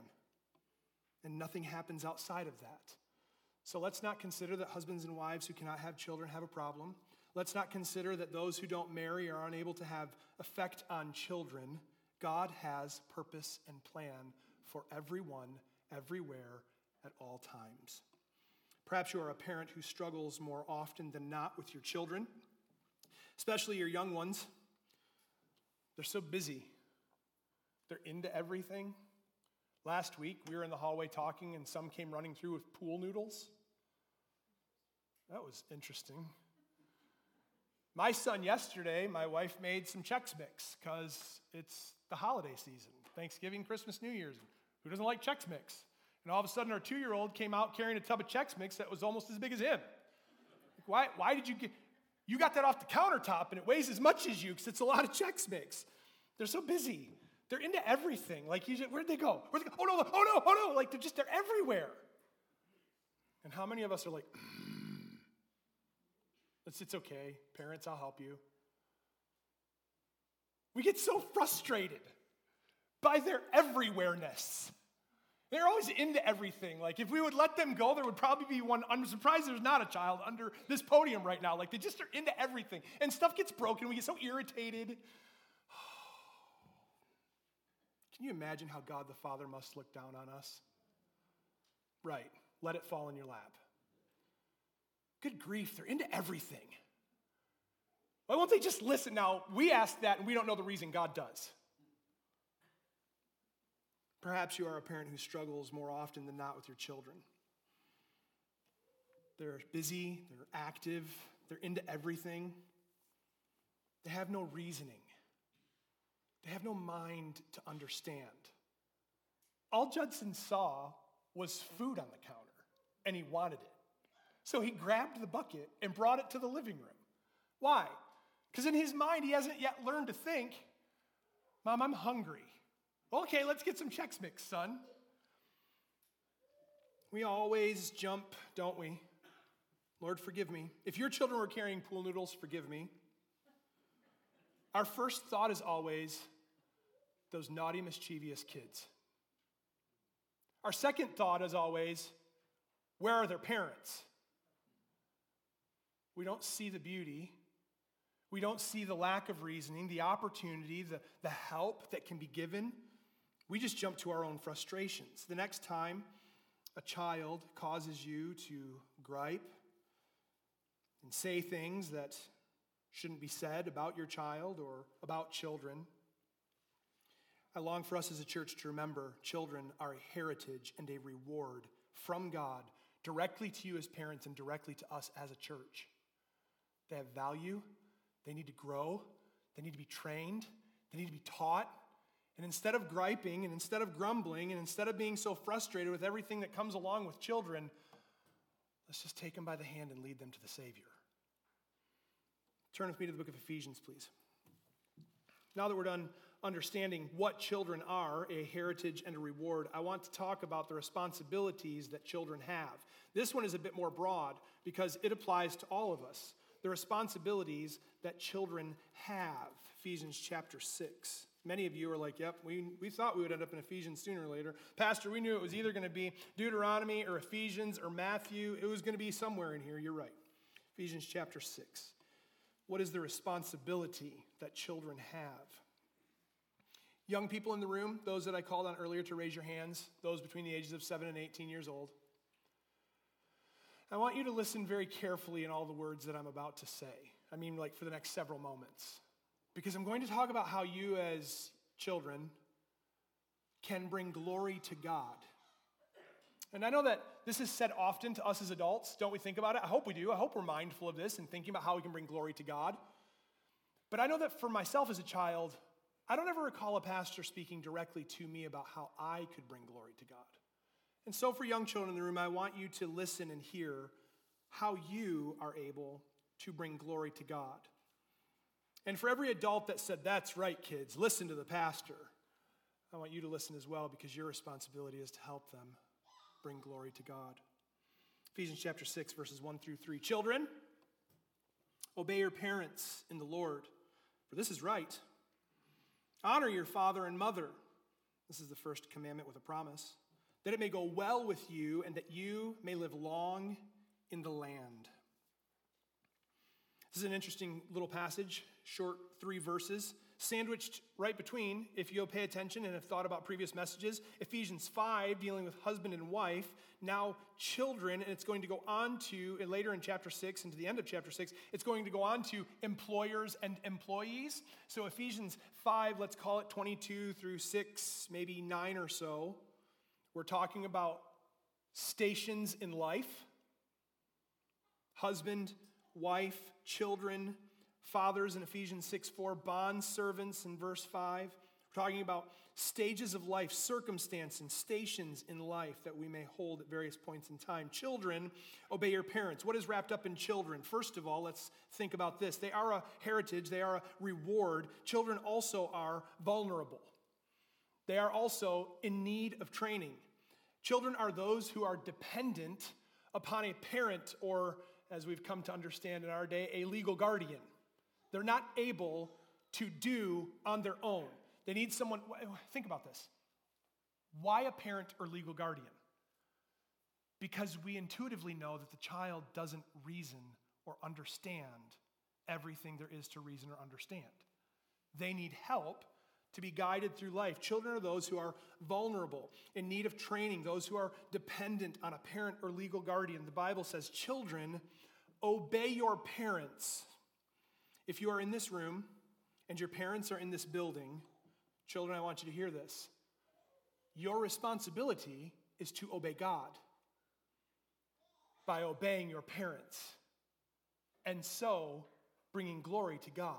[1.24, 2.94] and nothing happens outside of that.
[3.64, 6.94] So let's not consider that husbands and wives who cannot have children have a problem.
[7.34, 11.80] Let's not consider that those who don't marry are unable to have effect on children.
[12.20, 14.32] God has purpose and plan
[14.64, 15.48] for everyone,
[15.96, 16.62] everywhere,
[17.04, 18.02] at all times.
[18.86, 22.26] Perhaps you are a parent who struggles more often than not with your children,
[23.38, 24.46] especially your young ones.
[25.96, 26.66] They're so busy,
[27.88, 28.94] they're into everything.
[29.84, 32.98] Last week, we were in the hallway talking, and some came running through with pool
[32.98, 33.48] noodles.
[35.30, 36.26] That was interesting.
[37.94, 43.64] My son, yesterday, my wife made some Chex Mix because it's the holiday season Thanksgiving,
[43.64, 44.36] Christmas, New Year's.
[44.84, 45.84] Who doesn't like Chex Mix?
[46.24, 48.28] And all of a sudden, our two year old came out carrying a tub of
[48.28, 49.80] Chex Mix that was almost as big as him.
[50.86, 51.70] Why, why did you get,
[52.26, 54.80] you got that off the countertop and it weighs as much as you because it's
[54.80, 55.84] a lot of Chex Mix.
[56.38, 57.10] They're so busy.
[57.50, 58.48] They're into everything.
[58.48, 59.42] Like, you just, where'd they go?
[59.50, 59.76] Where'd they go?
[59.78, 60.74] Oh no, oh no, oh no.
[60.74, 61.90] Like, they're just, they're everywhere.
[63.44, 65.16] And how many of us are like, mm.
[66.66, 67.36] it's, it's okay.
[67.56, 68.38] Parents, I'll help you.
[70.74, 72.00] We get so frustrated
[73.02, 74.70] by their everywhereness.
[75.52, 76.80] They're always into everything.
[76.80, 78.84] Like, if we would let them go, there would probably be one.
[78.88, 81.58] I'm surprised there's not a child under this podium right now.
[81.58, 82.80] Like, they just are into everything.
[83.02, 83.86] And stuff gets broken.
[83.90, 84.88] We get so irritated.
[88.16, 90.62] Can you imagine how God the Father must look down on us?
[92.02, 92.32] Right.
[92.62, 93.52] Let it fall in your lap.
[95.22, 96.66] Good grief, they're into everything.
[98.26, 99.12] Why won't they just listen?
[99.12, 101.50] Now, we ask that and we don't know the reason God does.
[104.22, 107.16] Perhaps you are a parent who struggles more often than not with your children.
[109.38, 111.04] They're busy, they're active,
[111.48, 112.54] they're into everything.
[114.04, 114.94] They have no reasoning.
[116.44, 118.20] They have no mind to understand.
[119.72, 120.92] All Judson saw
[121.34, 122.40] was food on the counter,
[123.06, 123.72] and he wanted it.
[124.44, 126.88] So he grabbed the bucket and brought it to the living room.
[127.60, 127.86] Why?
[128.50, 130.52] Because in his mind, he hasn't yet learned to think,
[131.64, 132.42] Mom, I'm hungry.
[133.14, 134.78] Okay, let's get some Chex Mix, son.
[137.10, 138.24] We always jump,
[138.56, 138.98] don't we?
[140.00, 140.70] Lord, forgive me.
[140.86, 142.88] If your children were carrying pool noodles, forgive me.
[144.74, 146.18] Our first thought is always
[147.32, 148.86] those naughty, mischievous kids.
[150.64, 152.10] Our second thought is always,
[152.98, 154.04] where are their parents?
[156.16, 157.30] We don't see the beauty.
[158.30, 162.26] We don't see the lack of reasoning, the opportunity, the, the help that can be
[162.26, 162.72] given.
[163.52, 165.26] We just jump to our own frustrations.
[165.28, 166.04] The next time
[166.74, 169.46] a child causes you to gripe
[171.02, 172.16] and say things that
[172.92, 175.84] shouldn't be said about your child or about children,
[177.54, 180.96] I long for us as a church to remember children are a heritage and a
[180.96, 182.62] reward from God
[183.04, 185.88] directly to you as parents and directly to us as a church.
[186.88, 187.60] They have value,
[188.24, 189.02] they need to grow,
[189.58, 190.46] they need to be trained,
[190.90, 191.68] they need to be taught.
[192.36, 196.02] And instead of griping and instead of grumbling and instead of being so frustrated with
[196.02, 197.70] everything that comes along with children,
[198.88, 200.84] let's just take them by the hand and lead them to the Savior.
[202.74, 204.08] Turn with me to the book of Ephesians, please.
[205.54, 206.08] Now that we're done
[206.42, 210.74] understanding what children are, a heritage and a reward, I want to talk about the
[210.74, 212.84] responsibilities that children have.
[213.14, 216.34] This one is a bit more broad because it applies to all of us.
[216.62, 219.52] The responsibilities that children have.
[219.78, 221.26] Ephesians chapter 6.
[221.44, 224.00] Many of you are like, yep, we, we thought we would end up in Ephesians
[224.00, 224.54] sooner or later.
[224.76, 228.56] Pastor, we knew it was either going to be Deuteronomy or Ephesians or Matthew.
[228.62, 229.78] It was going to be somewhere in here.
[229.78, 230.12] You're right.
[230.76, 231.90] Ephesians chapter 6.
[232.68, 235.28] What is the responsibility that children have?
[237.08, 239.90] Young people in the room, those that I called on earlier to raise your hands,
[240.02, 241.90] those between the ages of 7 and 18 years old.
[243.90, 246.66] I want you to listen very carefully in all the words that I'm about to
[246.66, 247.12] say.
[247.32, 249.00] I mean, like for the next several moments.
[249.54, 252.30] Because I'm going to talk about how you, as children,
[253.62, 255.16] can bring glory to God.
[256.52, 258.96] And I know that this is said often to us as adults.
[258.98, 259.62] Don't we think about it?
[259.64, 260.12] I hope we do.
[260.12, 262.42] I hope we're mindful of this and thinking about how we can bring glory to
[262.42, 262.76] God.
[263.90, 265.56] But I know that for myself as a child,
[266.08, 269.62] I don't ever recall a pastor speaking directly to me about how I could bring
[269.70, 270.18] glory to God.
[271.06, 273.90] And so, for young children in the room, I want you to listen and hear
[274.50, 276.02] how you are able
[276.40, 277.58] to bring glory to God.
[278.86, 281.94] And for every adult that said, That's right, kids, listen to the pastor,
[282.92, 285.66] I want you to listen as well because your responsibility is to help them
[286.42, 287.40] bring glory to God.
[288.32, 289.98] Ephesians chapter 6, verses 1 through 3.
[289.98, 290.46] Children,
[291.96, 293.66] obey your parents in the Lord,
[294.28, 294.98] for this is right.
[296.24, 297.48] Honor your father and mother.
[298.28, 299.94] This is the first commandment with a promise
[300.44, 303.56] that it may go well with you and that you may live long
[304.10, 304.88] in the land.
[306.92, 312.22] This is an interesting little passage, short three verses, sandwiched right between, if you'll pay
[312.22, 316.46] attention and have thought about previous messages, Ephesians 5, dealing with husband and wife,
[316.80, 320.58] now children, and it's going to go on to, later in chapter 6 and to
[320.58, 324.42] the end of chapter 6, it's going to go on to employers and employees.
[324.68, 329.36] So Ephesians 5, let's call it 22 through 6, maybe 9 or so,
[330.14, 331.00] we're talking about
[331.72, 333.08] stations in life
[334.94, 335.52] husband,
[335.96, 337.34] wife, children,
[337.84, 341.30] fathers in Ephesians 6 4, bond servants in verse 5.
[341.74, 346.60] We're talking about stages of life, circumstance, and stations in life that we may hold
[346.60, 347.70] at various points in time.
[347.72, 348.30] Children,
[348.70, 349.44] obey your parents.
[349.44, 350.60] What is wrapped up in children?
[350.60, 352.36] First of all, let's think about this.
[352.36, 354.66] They are a heritage, they are a reward.
[354.84, 356.80] Children also are vulnerable.
[357.86, 359.92] They are also in need of training.
[360.62, 362.72] Children are those who are dependent
[363.14, 364.58] upon a parent, or
[364.90, 367.40] as we've come to understand in our day, a legal guardian.
[368.12, 369.10] They're not able
[369.54, 371.06] to do on their own.
[371.46, 372.00] They need someone.
[372.52, 373.08] Think about this.
[374.20, 375.66] Why a parent or legal guardian?
[377.18, 380.18] Because we intuitively know that the child doesn't reason
[380.66, 381.46] or understand
[382.28, 384.04] everything there is to reason or understand.
[384.98, 385.84] They need help
[386.34, 387.40] to be guided through life.
[387.40, 388.34] Children are those who are
[388.66, 393.24] vulnerable, in need of training, those who are dependent on a parent or legal guardian.
[393.24, 394.60] The Bible says, Children,
[395.22, 396.84] obey your parents.
[397.86, 398.84] If you are in this room
[399.48, 401.00] and your parents are in this building,
[401.66, 402.88] children, I want you to hear this.
[403.94, 406.48] Your responsibility is to obey God
[408.46, 409.80] by obeying your parents
[411.04, 411.84] and so
[412.32, 413.36] bringing glory to God.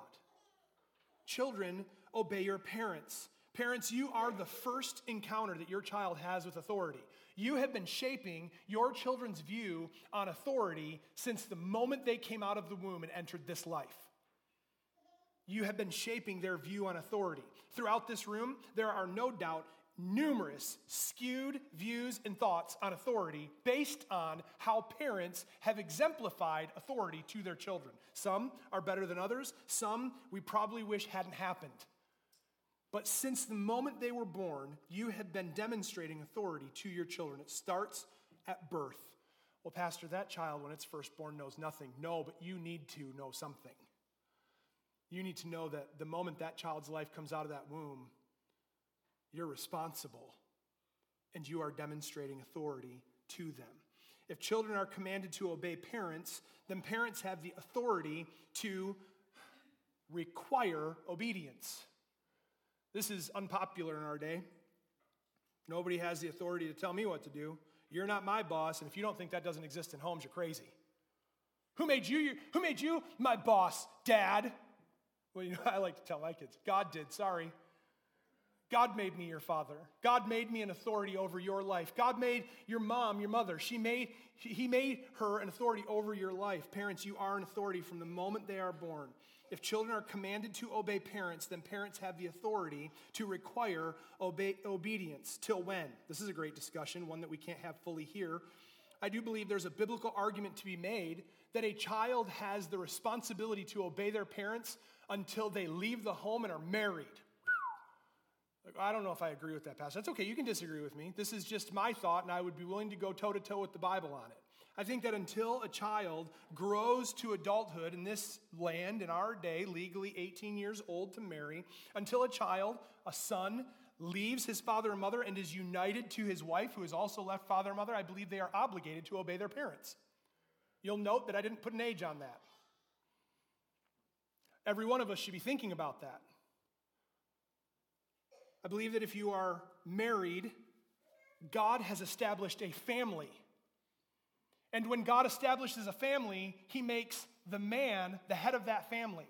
[1.25, 3.29] Children, obey your parents.
[3.53, 7.03] Parents, you are the first encounter that your child has with authority.
[7.35, 12.57] You have been shaping your children's view on authority since the moment they came out
[12.57, 13.95] of the womb and entered this life.
[15.45, 17.43] You have been shaping their view on authority.
[17.75, 19.65] Throughout this room, there are no doubt
[19.97, 27.43] numerous skewed views and thoughts on authority based on how parents have exemplified authority to
[27.43, 27.93] their children.
[28.13, 31.71] Some are better than others, some we probably wish hadn't happened.
[32.91, 37.41] But since the moment they were born, you have been demonstrating authority to your children.
[37.41, 38.05] It starts
[38.47, 39.01] at birth.
[39.63, 41.91] Well, Pastor, that child, when it's first born, knows nothing.
[41.99, 43.71] No, but you need to know something.
[45.13, 48.07] You need to know that the moment that child's life comes out of that womb,
[49.31, 50.33] you're responsible
[51.35, 53.67] and you are demonstrating authority to them.
[54.27, 58.95] If children are commanded to obey parents, then parents have the authority to
[60.11, 61.83] require obedience.
[62.95, 64.41] This is unpopular in our day.
[65.67, 67.59] Nobody has the authority to tell me what to do.
[67.91, 70.33] You're not my boss, and if you don't think that doesn't exist in homes, you're
[70.33, 70.73] crazy.
[71.75, 72.33] Who made you?
[72.53, 74.51] Who made you my boss, Dad?
[75.33, 77.51] Well, you know, I like to tell my kids, God did, sorry.
[78.71, 79.75] God made me your father.
[80.01, 81.93] God made me an authority over your life.
[81.95, 83.59] God made your mom, your mother.
[83.59, 86.71] She made, he made her an authority over your life.
[86.71, 89.09] Parents, you are an authority from the moment they are born.
[89.51, 94.55] If children are commanded to obey parents, then parents have the authority to require obey,
[94.65, 95.37] obedience.
[95.39, 95.85] Till when?
[96.09, 98.41] This is a great discussion, one that we can't have fully here.
[99.03, 102.79] I do believe there's a biblical argument to be made that a child has the
[102.79, 104.77] responsibility to obey their parents
[105.09, 107.05] until they leave the home and are married.
[108.79, 109.99] I don't know if I agree with that, Pastor.
[109.99, 110.23] That's okay.
[110.23, 111.13] You can disagree with me.
[111.15, 113.59] This is just my thought, and I would be willing to go toe to toe
[113.59, 114.37] with the Bible on it.
[114.77, 119.65] I think that until a child grows to adulthood in this land, in our day,
[119.65, 123.65] legally 18 years old to marry, until a child, a son,
[123.99, 127.47] leaves his father and mother and is united to his wife, who has also left
[127.47, 129.95] father and mother, I believe they are obligated to obey their parents.
[130.81, 132.39] You'll note that I didn't put an age on that.
[134.65, 136.21] Every one of us should be thinking about that.
[138.65, 140.51] I believe that if you are married,
[141.51, 143.29] God has established a family.
[144.71, 149.27] And when God establishes a family, he makes the man the head of that family.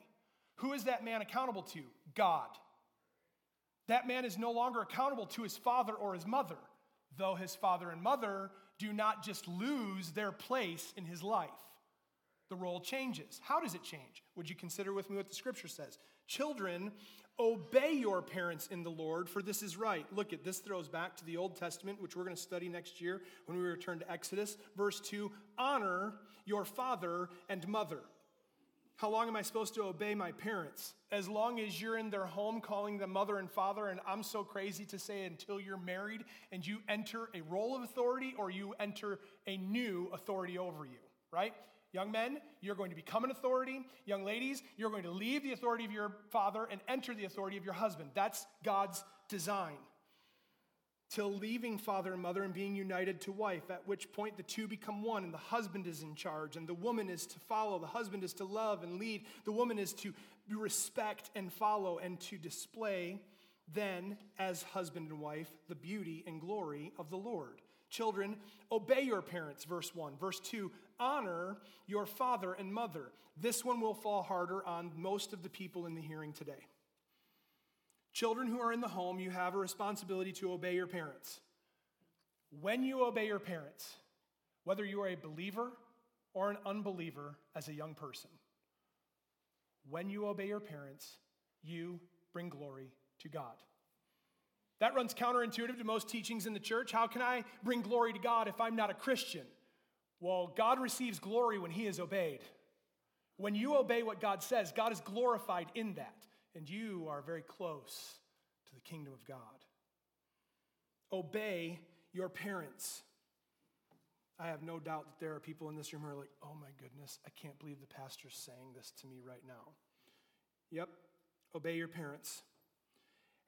[0.58, 1.82] Who is that man accountable to?
[2.16, 2.48] God.
[3.88, 6.56] That man is no longer accountable to his father or his mother,
[7.18, 11.50] though his father and mother do not just lose their place in his life.
[12.50, 13.40] The role changes.
[13.44, 14.24] How does it change?
[14.36, 15.98] Would you consider with me what the scripture says?
[16.28, 16.92] Children,
[17.40, 20.06] obey your parents in the Lord, for this is right.
[20.14, 23.02] Look at this throws back to the Old Testament, which we're going to study next
[23.02, 24.58] year when we return to Exodus.
[24.76, 26.14] Verse 2 Honor
[26.46, 28.00] your father and mother.
[28.96, 30.94] How long am I supposed to obey my parents?
[31.12, 34.44] As long as you're in their home calling them mother and father, and I'm so
[34.44, 38.76] crazy to say until you're married and you enter a role of authority or you
[38.80, 41.00] enter a new authority over you,
[41.32, 41.54] right?
[41.94, 43.86] Young men, you're going to become an authority.
[44.06, 47.56] Young ladies, you're going to leave the authority of your father and enter the authority
[47.56, 48.10] of your husband.
[48.16, 49.78] That's God's design.
[51.12, 54.68] Till leaving father and mother and being united to wife, at which point the two
[54.68, 57.78] become one, and the husband is in charge, and the woman is to follow.
[57.78, 59.26] The husband is to love and lead.
[59.46, 60.14] The woman is to
[60.50, 63.22] respect and follow and to display,
[63.72, 67.62] then, as husband and wife, the beauty and glory of the Lord.
[67.90, 68.38] Children,
[68.72, 70.18] obey your parents, verse 1.
[70.20, 73.12] Verse 2, honor your father and mother.
[73.40, 76.68] This one will fall harder on most of the people in the hearing today.
[78.14, 81.40] Children who are in the home, you have a responsibility to obey your parents.
[82.62, 83.96] When you obey your parents,
[84.64, 85.72] whether you are a believer
[86.34, 88.30] or an unbeliever as a young person,
[89.90, 91.18] when you obey your parents,
[91.64, 92.00] you
[92.32, 93.56] bring glory to God.
[94.80, 96.92] That runs counterintuitive to most teachings in the church.
[96.92, 99.46] How can I bring glory to God if I'm not a Christian?
[100.24, 102.40] Well, God receives glory when he is obeyed.
[103.36, 106.16] When you obey what God says, God is glorified in that,
[106.56, 108.20] and you are very close
[108.68, 109.38] to the kingdom of God.
[111.12, 111.78] Obey
[112.14, 113.02] your parents.
[114.40, 116.56] I have no doubt that there are people in this room who are like, oh
[116.58, 119.74] my goodness, I can't believe the pastor's saying this to me right now.
[120.72, 120.88] Yep,
[121.54, 122.44] obey your parents.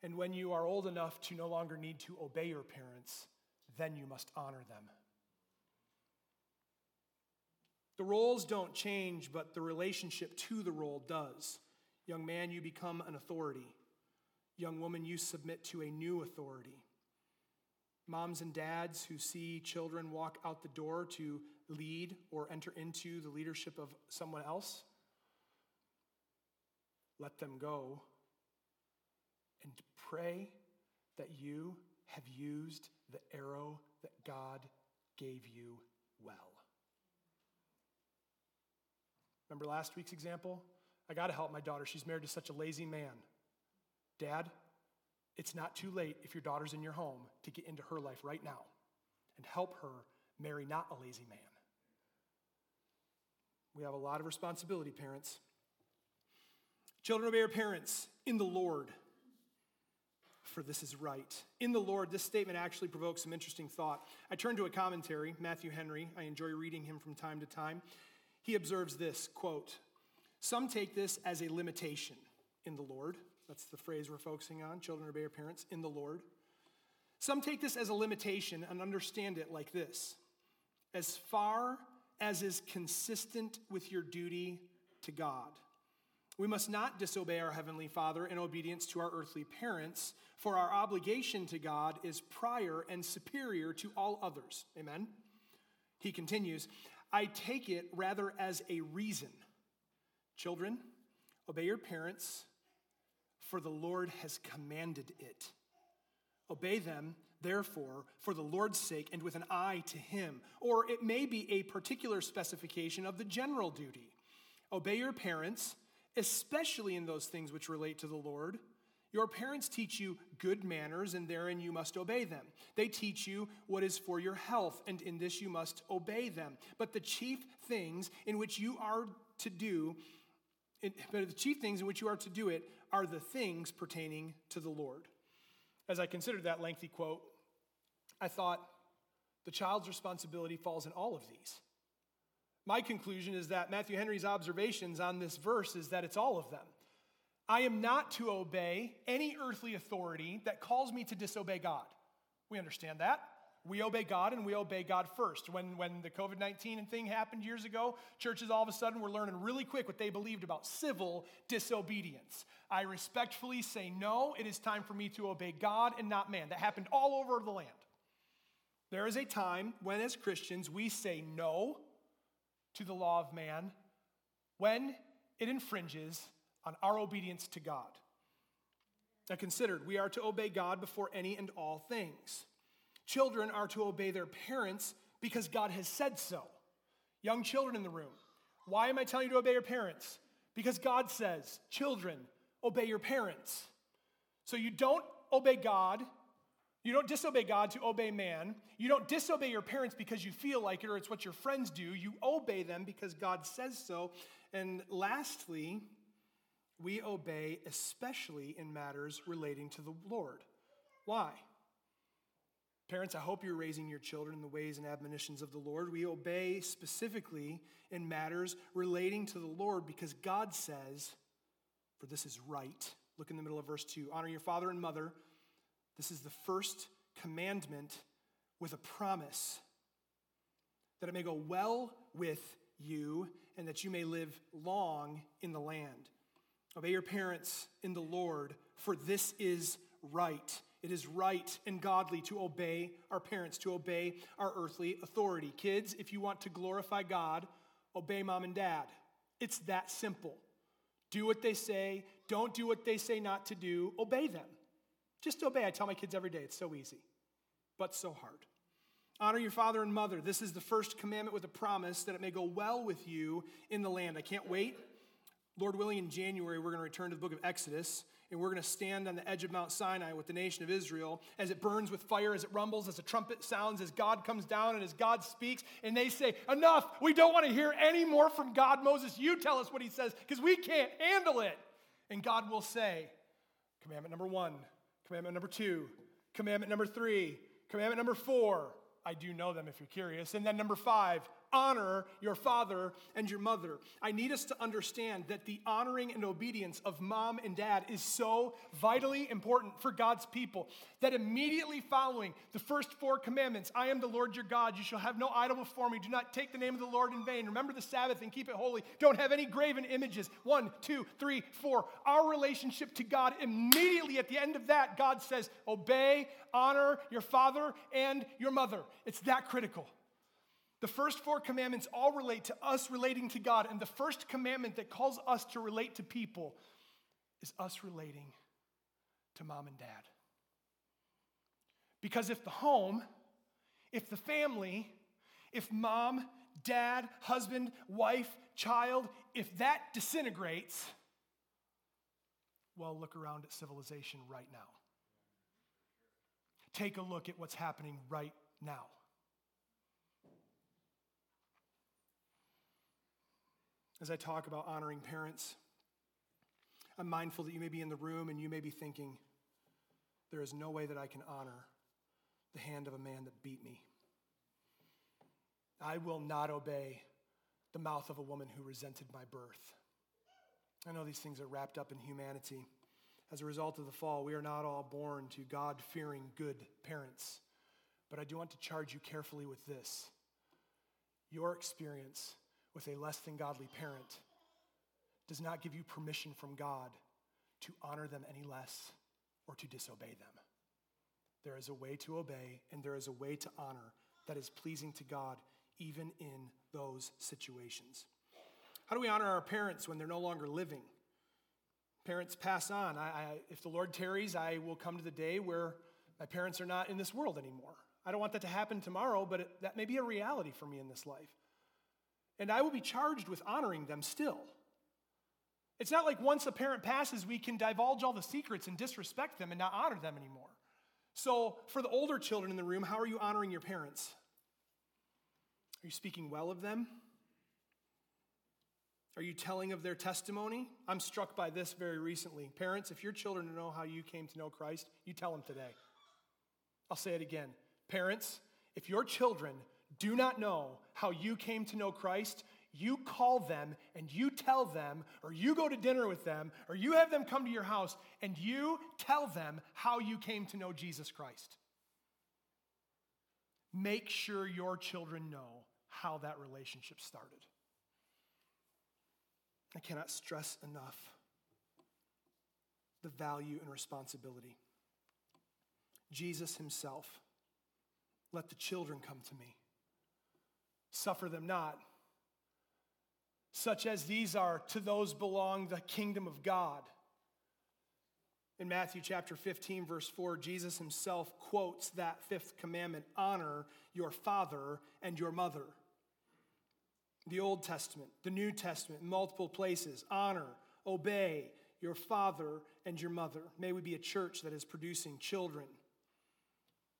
[0.03, 3.27] And when you are old enough to no longer need to obey your parents,
[3.77, 4.89] then you must honor them.
[7.97, 11.59] The roles don't change, but the relationship to the role does.
[12.07, 13.67] Young man, you become an authority.
[14.57, 16.83] Young woman, you submit to a new authority.
[18.07, 23.21] Moms and dads who see children walk out the door to lead or enter into
[23.21, 24.83] the leadership of someone else,
[27.19, 28.01] let them go
[29.63, 29.71] and
[30.09, 30.49] pray
[31.17, 31.75] that you
[32.05, 34.59] have used the arrow that God
[35.17, 35.79] gave you
[36.23, 36.54] well.
[39.49, 40.61] Remember last week's example?
[41.09, 41.85] I got to help my daughter.
[41.85, 43.11] She's married to such a lazy man.
[44.19, 44.49] Dad,
[45.37, 48.19] it's not too late if your daughter's in your home to get into her life
[48.23, 48.59] right now
[49.37, 49.89] and help her
[50.39, 51.37] marry not a lazy man.
[53.75, 55.39] We have a lot of responsibility, parents.
[57.03, 58.87] Children, obey your parents in the Lord,
[60.41, 61.43] for this is right.
[61.59, 64.07] In the Lord, this statement actually provokes some interesting thought.
[64.31, 66.09] I turn to a commentary, Matthew Henry.
[66.17, 67.81] I enjoy reading him from time to time.
[68.45, 69.73] He observes this quote,
[70.39, 72.15] Some take this as a limitation
[72.65, 73.17] in the Lord.
[73.47, 74.79] That's the phrase we're focusing on.
[74.79, 76.21] Children obey your parents in the Lord.
[77.19, 80.15] Some take this as a limitation and understand it like this
[80.93, 81.79] as far
[82.21, 84.61] as is consistent with your duty
[85.01, 85.49] to God.
[86.37, 90.71] We must not disobey our Heavenly Father in obedience to our earthly parents, for our
[90.71, 94.65] obligation to God is prior and superior to all others.
[94.77, 95.07] Amen?
[95.97, 96.67] He continues,
[97.11, 99.29] I take it rather as a reason.
[100.35, 100.77] Children,
[101.49, 102.45] obey your parents,
[103.49, 105.51] for the Lord has commanded it.
[106.49, 110.41] Obey them, therefore, for the Lord's sake and with an eye to Him.
[110.59, 114.11] Or it may be a particular specification of the general duty.
[114.71, 115.75] Obey your parents
[116.17, 118.57] especially in those things which relate to the Lord.
[119.15, 122.45] Your parents teach you good manners, and therein you must obey them.
[122.75, 126.57] They teach you what is for your health, and in this you must obey them.
[126.77, 127.39] But the chief
[127.69, 129.05] things in which you are
[129.37, 129.95] to do,
[130.81, 134.33] but the chief things in which you are to do it are the things pertaining
[134.49, 135.03] to the Lord.
[135.87, 137.21] As I considered that lengthy quote,
[138.19, 138.59] I thought
[139.45, 141.61] the child's responsibility falls in all of these.
[142.65, 146.51] My conclusion is that Matthew Henry's observations on this verse is that it's all of
[146.51, 146.67] them.
[147.47, 151.83] I am not to obey any earthly authority that calls me to disobey God.
[152.49, 153.19] We understand that.
[153.67, 155.49] We obey God and we obey God first.
[155.49, 159.09] When, when the COVID 19 thing happened years ago, churches all of a sudden were
[159.09, 162.45] learning really quick what they believed about civil disobedience.
[162.69, 166.49] I respectfully say, no, it is time for me to obey God and not man.
[166.49, 167.69] That happened all over the land.
[168.91, 171.79] There is a time when, as Christians, we say no
[172.75, 173.71] to the law of man
[174.57, 174.95] when
[175.39, 176.21] it infringes
[176.65, 177.87] on our obedience to God.
[179.29, 182.45] Now, considered, we are to obey God before any and all things.
[183.05, 186.43] Children are to obey their parents because God has said so.
[187.21, 188.11] Young children in the room,
[188.67, 190.19] why am I telling you to obey your parents?
[190.55, 192.17] Because God says, children,
[192.63, 193.67] obey your parents.
[194.45, 195.03] So you don't
[195.33, 196.05] obey God
[196.85, 198.53] you don't disobey God to obey man.
[198.77, 201.71] You don't disobey your parents because you feel like it or it's what your friends
[201.71, 201.95] do.
[201.95, 204.11] You obey them because God says so.
[204.53, 205.81] And lastly,
[206.81, 210.43] we obey especially in matters relating to the Lord.
[211.05, 211.29] Why?
[212.89, 215.91] Parents, I hope you're raising your children in the ways and admonitions of the Lord.
[215.91, 217.61] We obey specifically
[217.91, 221.11] in matters relating to the Lord because God says,
[221.99, 222.89] for this is right.
[223.17, 225.13] Look in the middle of verse 2 honor your father and mother
[225.97, 226.87] this is the first
[227.21, 227.97] commandment
[228.59, 229.59] with a promise
[230.99, 235.59] that it may go well with you and that you may live long in the
[235.59, 236.09] land.
[236.77, 239.77] Obey your parents in the Lord, for this is
[240.11, 240.61] right.
[240.83, 245.53] It is right and godly to obey our parents, to obey our earthly authority.
[245.57, 247.47] Kids, if you want to glorify God,
[247.95, 248.83] obey mom and dad.
[249.39, 250.35] It's that simple.
[251.11, 254.45] Do what they say, don't do what they say not to do, obey them.
[255.21, 255.65] Just obey.
[255.65, 256.99] I tell my kids every day, it's so easy,
[257.79, 258.39] but so hard.
[259.19, 260.19] Honor your father and mother.
[260.19, 263.45] This is the first commandment with a promise that it may go well with you
[263.69, 264.17] in the land.
[264.17, 264.77] I can't wait.
[265.57, 268.49] Lord willing, in January, we're going to return to the book of Exodus, and we're
[268.49, 271.49] going to stand on the edge of Mount Sinai with the nation of Israel as
[271.49, 274.75] it burns with fire, as it rumbles, as a trumpet sounds, as God comes down
[274.75, 275.63] and as God speaks.
[275.83, 278.83] And they say, Enough, we don't want to hear any more from God.
[278.83, 281.57] Moses, you tell us what he says, because we can't handle it.
[282.09, 283.09] And God will say,
[283.81, 284.53] Commandment number one
[285.07, 285.85] Commandment number two.
[286.33, 287.39] Commandment number three.
[287.69, 288.71] Commandment number four.
[289.05, 290.33] I do know them if you're curious.
[290.33, 291.21] And then number five,
[291.51, 293.79] honor your father and your mother.
[294.01, 298.01] I need us to understand that the honoring and obedience of mom and dad is
[298.01, 300.67] so vitally important for God's people
[301.01, 304.99] that immediately following the first four commandments I am the Lord your God, you shall
[304.99, 307.45] have no idol before me, do not take the name of the Lord in vain,
[307.45, 310.29] remember the Sabbath and keep it holy, don't have any graven images.
[310.43, 311.85] One, two, three, four.
[312.05, 317.21] Our relationship to God, immediately at the end of that, God says, obey, honor your
[317.21, 318.79] father and your mother.
[319.05, 319.87] It's that critical.
[320.85, 324.75] The first four commandments all relate to us relating to God, and the first commandment
[324.75, 326.53] that calls us to relate to people
[327.41, 328.27] is us relating
[329.37, 329.87] to mom and dad.
[332.03, 333.01] Because if the home,
[333.91, 334.87] if the family,
[335.51, 336.23] if mom,
[336.63, 340.85] dad, husband, wife, child, if that disintegrates,
[342.77, 344.69] well, look around at civilization right now.
[346.75, 348.85] Take a look at what's happening right now.
[354.01, 355.55] As I talk about honoring parents,
[356.99, 359.17] I'm mindful that you may be in the room and you may be thinking,
[360.31, 361.65] there is no way that I can honor
[362.53, 363.81] the hand of a man that beat me.
[365.81, 367.01] I will not obey
[367.73, 369.73] the mouth of a woman who resented my birth.
[370.87, 372.67] I know these things are wrapped up in humanity.
[373.31, 376.57] As a result of the fall, we are not all born to God fearing good
[376.83, 377.39] parents.
[378.09, 380.05] But I do want to charge you carefully with this.
[381.31, 382.35] Your experience
[382.75, 384.19] with a less than godly parent
[385.27, 386.89] does not give you permission from God
[387.61, 388.91] to honor them any less
[389.47, 390.35] or to disobey them.
[391.43, 393.93] There is a way to obey and there is a way to honor
[394.27, 395.37] that is pleasing to God
[395.79, 398.05] even in those situations.
[398.85, 400.81] How do we honor our parents when they're no longer living?
[402.05, 402.97] Parents pass on.
[402.97, 405.75] I, I, if the Lord tarries, I will come to the day where
[406.19, 407.75] my parents are not in this world anymore.
[408.05, 410.67] I don't want that to happen tomorrow, but it, that may be a reality for
[410.67, 411.29] me in this life.
[412.39, 414.39] And I will be charged with honoring them still.
[415.79, 419.39] It's not like once a parent passes, we can divulge all the secrets and disrespect
[419.39, 420.49] them and not honor them anymore.
[421.13, 424.09] So, for the older children in the room, how are you honoring your parents?
[425.83, 426.87] Are you speaking well of them?
[429.17, 430.67] Are you telling of their testimony?
[430.89, 432.51] I'm struck by this very recently.
[432.57, 435.73] Parents, if your children know how you came to know Christ, you tell them today.
[436.91, 437.47] I'll say it again.
[437.87, 438.41] Parents,
[438.75, 439.55] if your children
[439.99, 442.43] do not know how you came to know Christ,
[442.73, 446.75] you call them and you tell them, or you go to dinner with them, or
[446.75, 450.57] you have them come to your house and you tell them how you came to
[450.57, 451.57] know Jesus Christ.
[453.73, 457.39] Make sure your children know how that relationship started.
[459.75, 460.97] I cannot stress enough
[463.03, 464.57] the value and responsibility.
[466.11, 467.19] Jesus himself,
[468.31, 469.55] let the children come to me.
[470.95, 471.77] Suffer them not.
[473.51, 476.83] Such as these are, to those belong the kingdom of God.
[478.59, 484.79] In Matthew chapter 15, verse 4, Jesus himself quotes that fifth commandment honor your father
[485.01, 485.65] and your mother
[487.27, 490.05] the Old Testament, the New Testament, multiple places.
[490.11, 490.45] Honor,
[490.85, 493.41] obey your father and your mother.
[493.59, 495.65] May we be a church that is producing children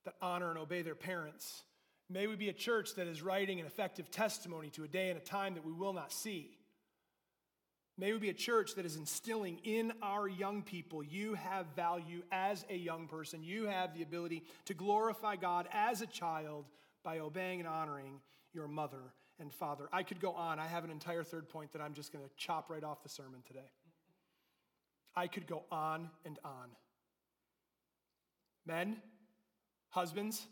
[0.04, 1.62] that honor and obey their parents.
[2.08, 5.18] May we be a church that is writing an effective testimony to a day and
[5.18, 6.56] a time that we will not see.
[7.98, 12.22] May we be a church that is instilling in our young people you have value
[12.30, 13.42] as a young person.
[13.42, 16.66] You have the ability to glorify God as a child
[17.02, 18.20] by obeying and honoring
[18.52, 19.00] your mother
[19.40, 19.88] and Father.
[19.92, 20.58] I could go on.
[20.58, 23.08] I have an entire third point that I'm just going to chop right off the
[23.08, 23.70] sermon today.
[25.14, 26.68] I could go on and on.
[28.66, 28.98] Men,
[29.88, 30.46] husbands,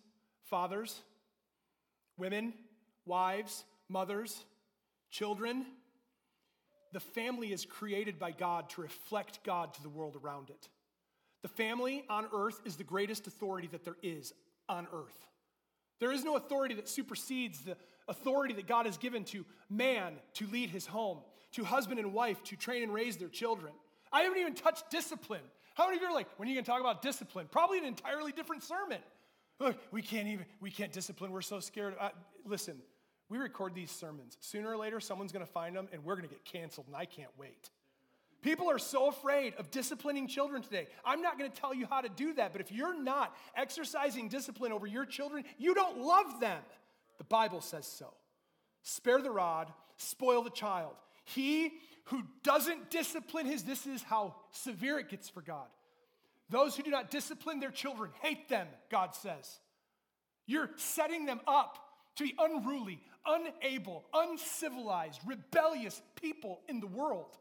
[0.44, 1.02] fathers,
[2.16, 2.54] women,
[3.06, 4.44] wives, mothers,
[5.10, 5.66] children.
[6.92, 10.68] The family is created by God to reflect God to the world around it.
[11.42, 14.32] The family on earth is the greatest authority that there is
[14.68, 15.26] on earth.
[16.00, 17.76] There is no authority that supersedes the
[18.08, 21.18] authority that God has given to man to lead his home,
[21.52, 23.72] to husband and wife to train and raise their children.
[24.12, 25.42] I haven't even touched discipline.
[25.74, 27.46] How many of you are like, when are you going to talk about discipline?
[27.50, 29.00] Probably an entirely different sermon.
[29.60, 31.30] Look, we can't even, we can't discipline.
[31.30, 31.94] We're so scared.
[31.98, 32.10] Uh,
[32.44, 32.76] listen,
[33.28, 34.36] we record these sermons.
[34.40, 36.96] Sooner or later, someone's going to find them and we're going to get canceled, and
[36.96, 37.70] I can't wait.
[38.42, 40.86] People are so afraid of disciplining children today.
[41.02, 44.28] I'm not going to tell you how to do that, but if you're not exercising
[44.28, 46.60] discipline over your children, you don't love them.
[47.16, 48.12] The Bible says so.
[48.82, 50.92] Spare the rod, spoil the child.
[51.24, 51.72] He
[52.04, 55.68] who doesn't discipline his, this is how severe it gets for God.
[56.50, 59.60] Those who do not discipline their children hate them, God says.
[60.46, 61.78] You're setting them up
[62.16, 67.38] to be unruly, unable, uncivilized, rebellious people in the world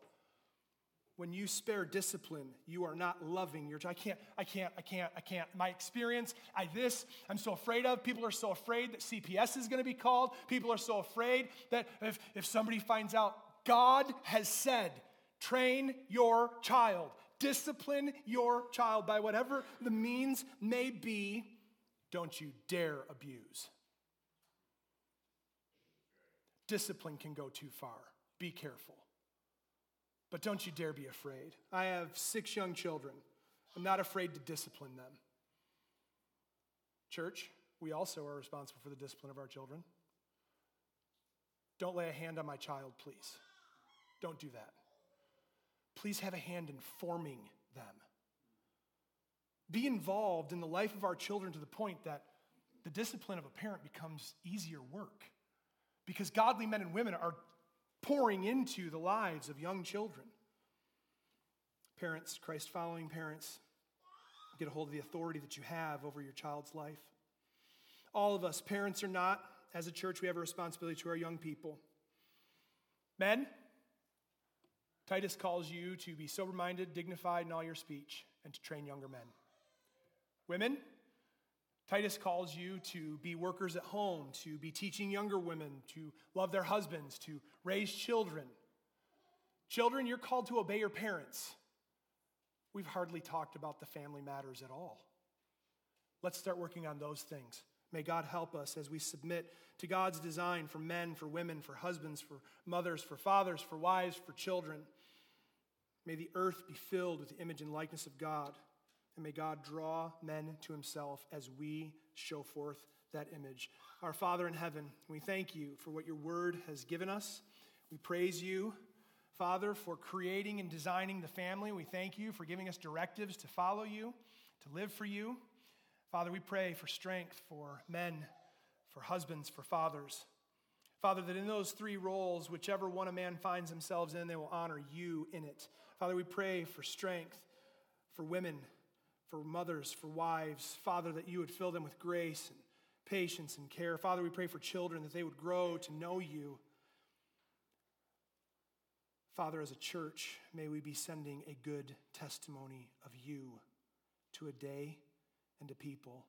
[1.16, 3.95] when you spare discipline, you are not loving your child.
[3.97, 5.47] I can't, I can't, I can't, I can't.
[5.56, 8.04] My experience, I this, I'm so afraid of.
[8.04, 10.32] People are so afraid that CPS is going to be called.
[10.47, 14.91] People are so afraid that if, if somebody finds out, God has said,
[15.39, 21.43] train your child, discipline your child by whatever the means may be.
[22.11, 23.69] Don't you dare abuse.
[26.67, 27.99] Discipline can go too far.
[28.39, 28.95] Be careful.
[30.31, 31.55] But don't you dare be afraid.
[31.71, 33.13] I have six young children.
[33.75, 35.11] I'm not afraid to discipline them.
[37.09, 39.84] Church, we also are responsible for the discipline of our children.
[41.79, 43.34] Don't lay a hand on my child, please.
[44.21, 44.71] Don't do that.
[45.95, 47.39] Please have a hand in forming
[47.75, 47.83] them.
[49.71, 52.23] Be involved in the life of our children to the point that
[52.83, 55.23] the discipline of a parent becomes easier work
[56.05, 57.35] because godly men and women are
[58.01, 60.25] pouring into the lives of young children.
[61.99, 63.59] Parents, Christ following parents,
[64.59, 66.99] get a hold of the authority that you have over your child's life.
[68.13, 69.41] All of us, parents or not,
[69.73, 71.79] as a church, we have a responsibility to our young people.
[73.17, 73.47] Men,
[75.08, 78.86] Titus calls you to be sober minded, dignified in all your speech, and to train
[78.86, 79.22] younger men.
[80.47, 80.78] Women,
[81.89, 86.51] Titus calls you to be workers at home, to be teaching younger women, to love
[86.51, 88.45] their husbands, to raise children.
[89.70, 91.54] Children, you're called to obey your parents.
[92.74, 95.06] We've hardly talked about the family matters at all.
[96.22, 97.64] Let's start working on those things.
[97.93, 101.75] May God help us as we submit to God's design for men, for women, for
[101.75, 104.79] husbands, for mothers, for fathers, for wives, for children.
[106.05, 108.53] May the earth be filled with the image and likeness of God.
[109.15, 112.79] And may God draw men to himself as we show forth
[113.13, 113.69] that image.
[114.01, 117.41] Our Father in heaven, we thank you for what your word has given us.
[117.91, 118.73] We praise you,
[119.37, 121.71] Father, for creating and designing the family.
[121.71, 124.15] We thank you for giving us directives to follow you,
[124.63, 125.37] to live for you.
[126.14, 128.14] Father, we pray for strength for men,
[128.89, 130.26] for husbands, for fathers.
[131.01, 134.47] Father, that in those three roles, whichever one a man finds themselves in, they will
[134.51, 135.68] honor you in it.
[135.97, 137.39] Father, we pray for strength
[138.16, 138.59] for women,
[139.32, 140.78] for mothers, for wives.
[140.84, 142.59] Father, that you would fill them with grace and
[143.07, 143.97] patience and care.
[143.97, 146.59] Father, we pray for children that they would grow to know you.
[149.36, 153.53] Father, as a church, may we be sending a good testimony of you
[154.34, 154.99] to a day
[155.64, 156.26] and to people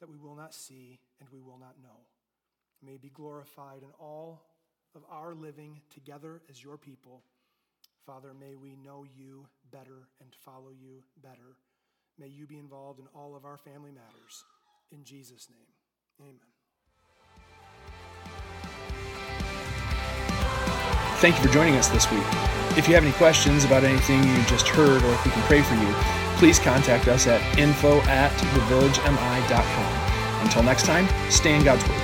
[0.00, 2.00] that we will not see and we will not know.
[2.84, 4.42] May be glorified in all
[4.96, 7.22] of our living together as your people.
[8.04, 11.56] Father, may we know you better and follow you better.
[12.18, 14.42] May you be involved in all of our family matters.
[14.90, 15.68] In Jesus' name,
[16.20, 16.40] amen.
[21.18, 22.24] Thank you for joining us this week.
[22.76, 25.62] If you have any questions about anything you just heard or if we can pray
[25.62, 30.42] for you, please contact us at info at thevillagemi.com.
[30.42, 32.03] Until next time, stay in God's Word.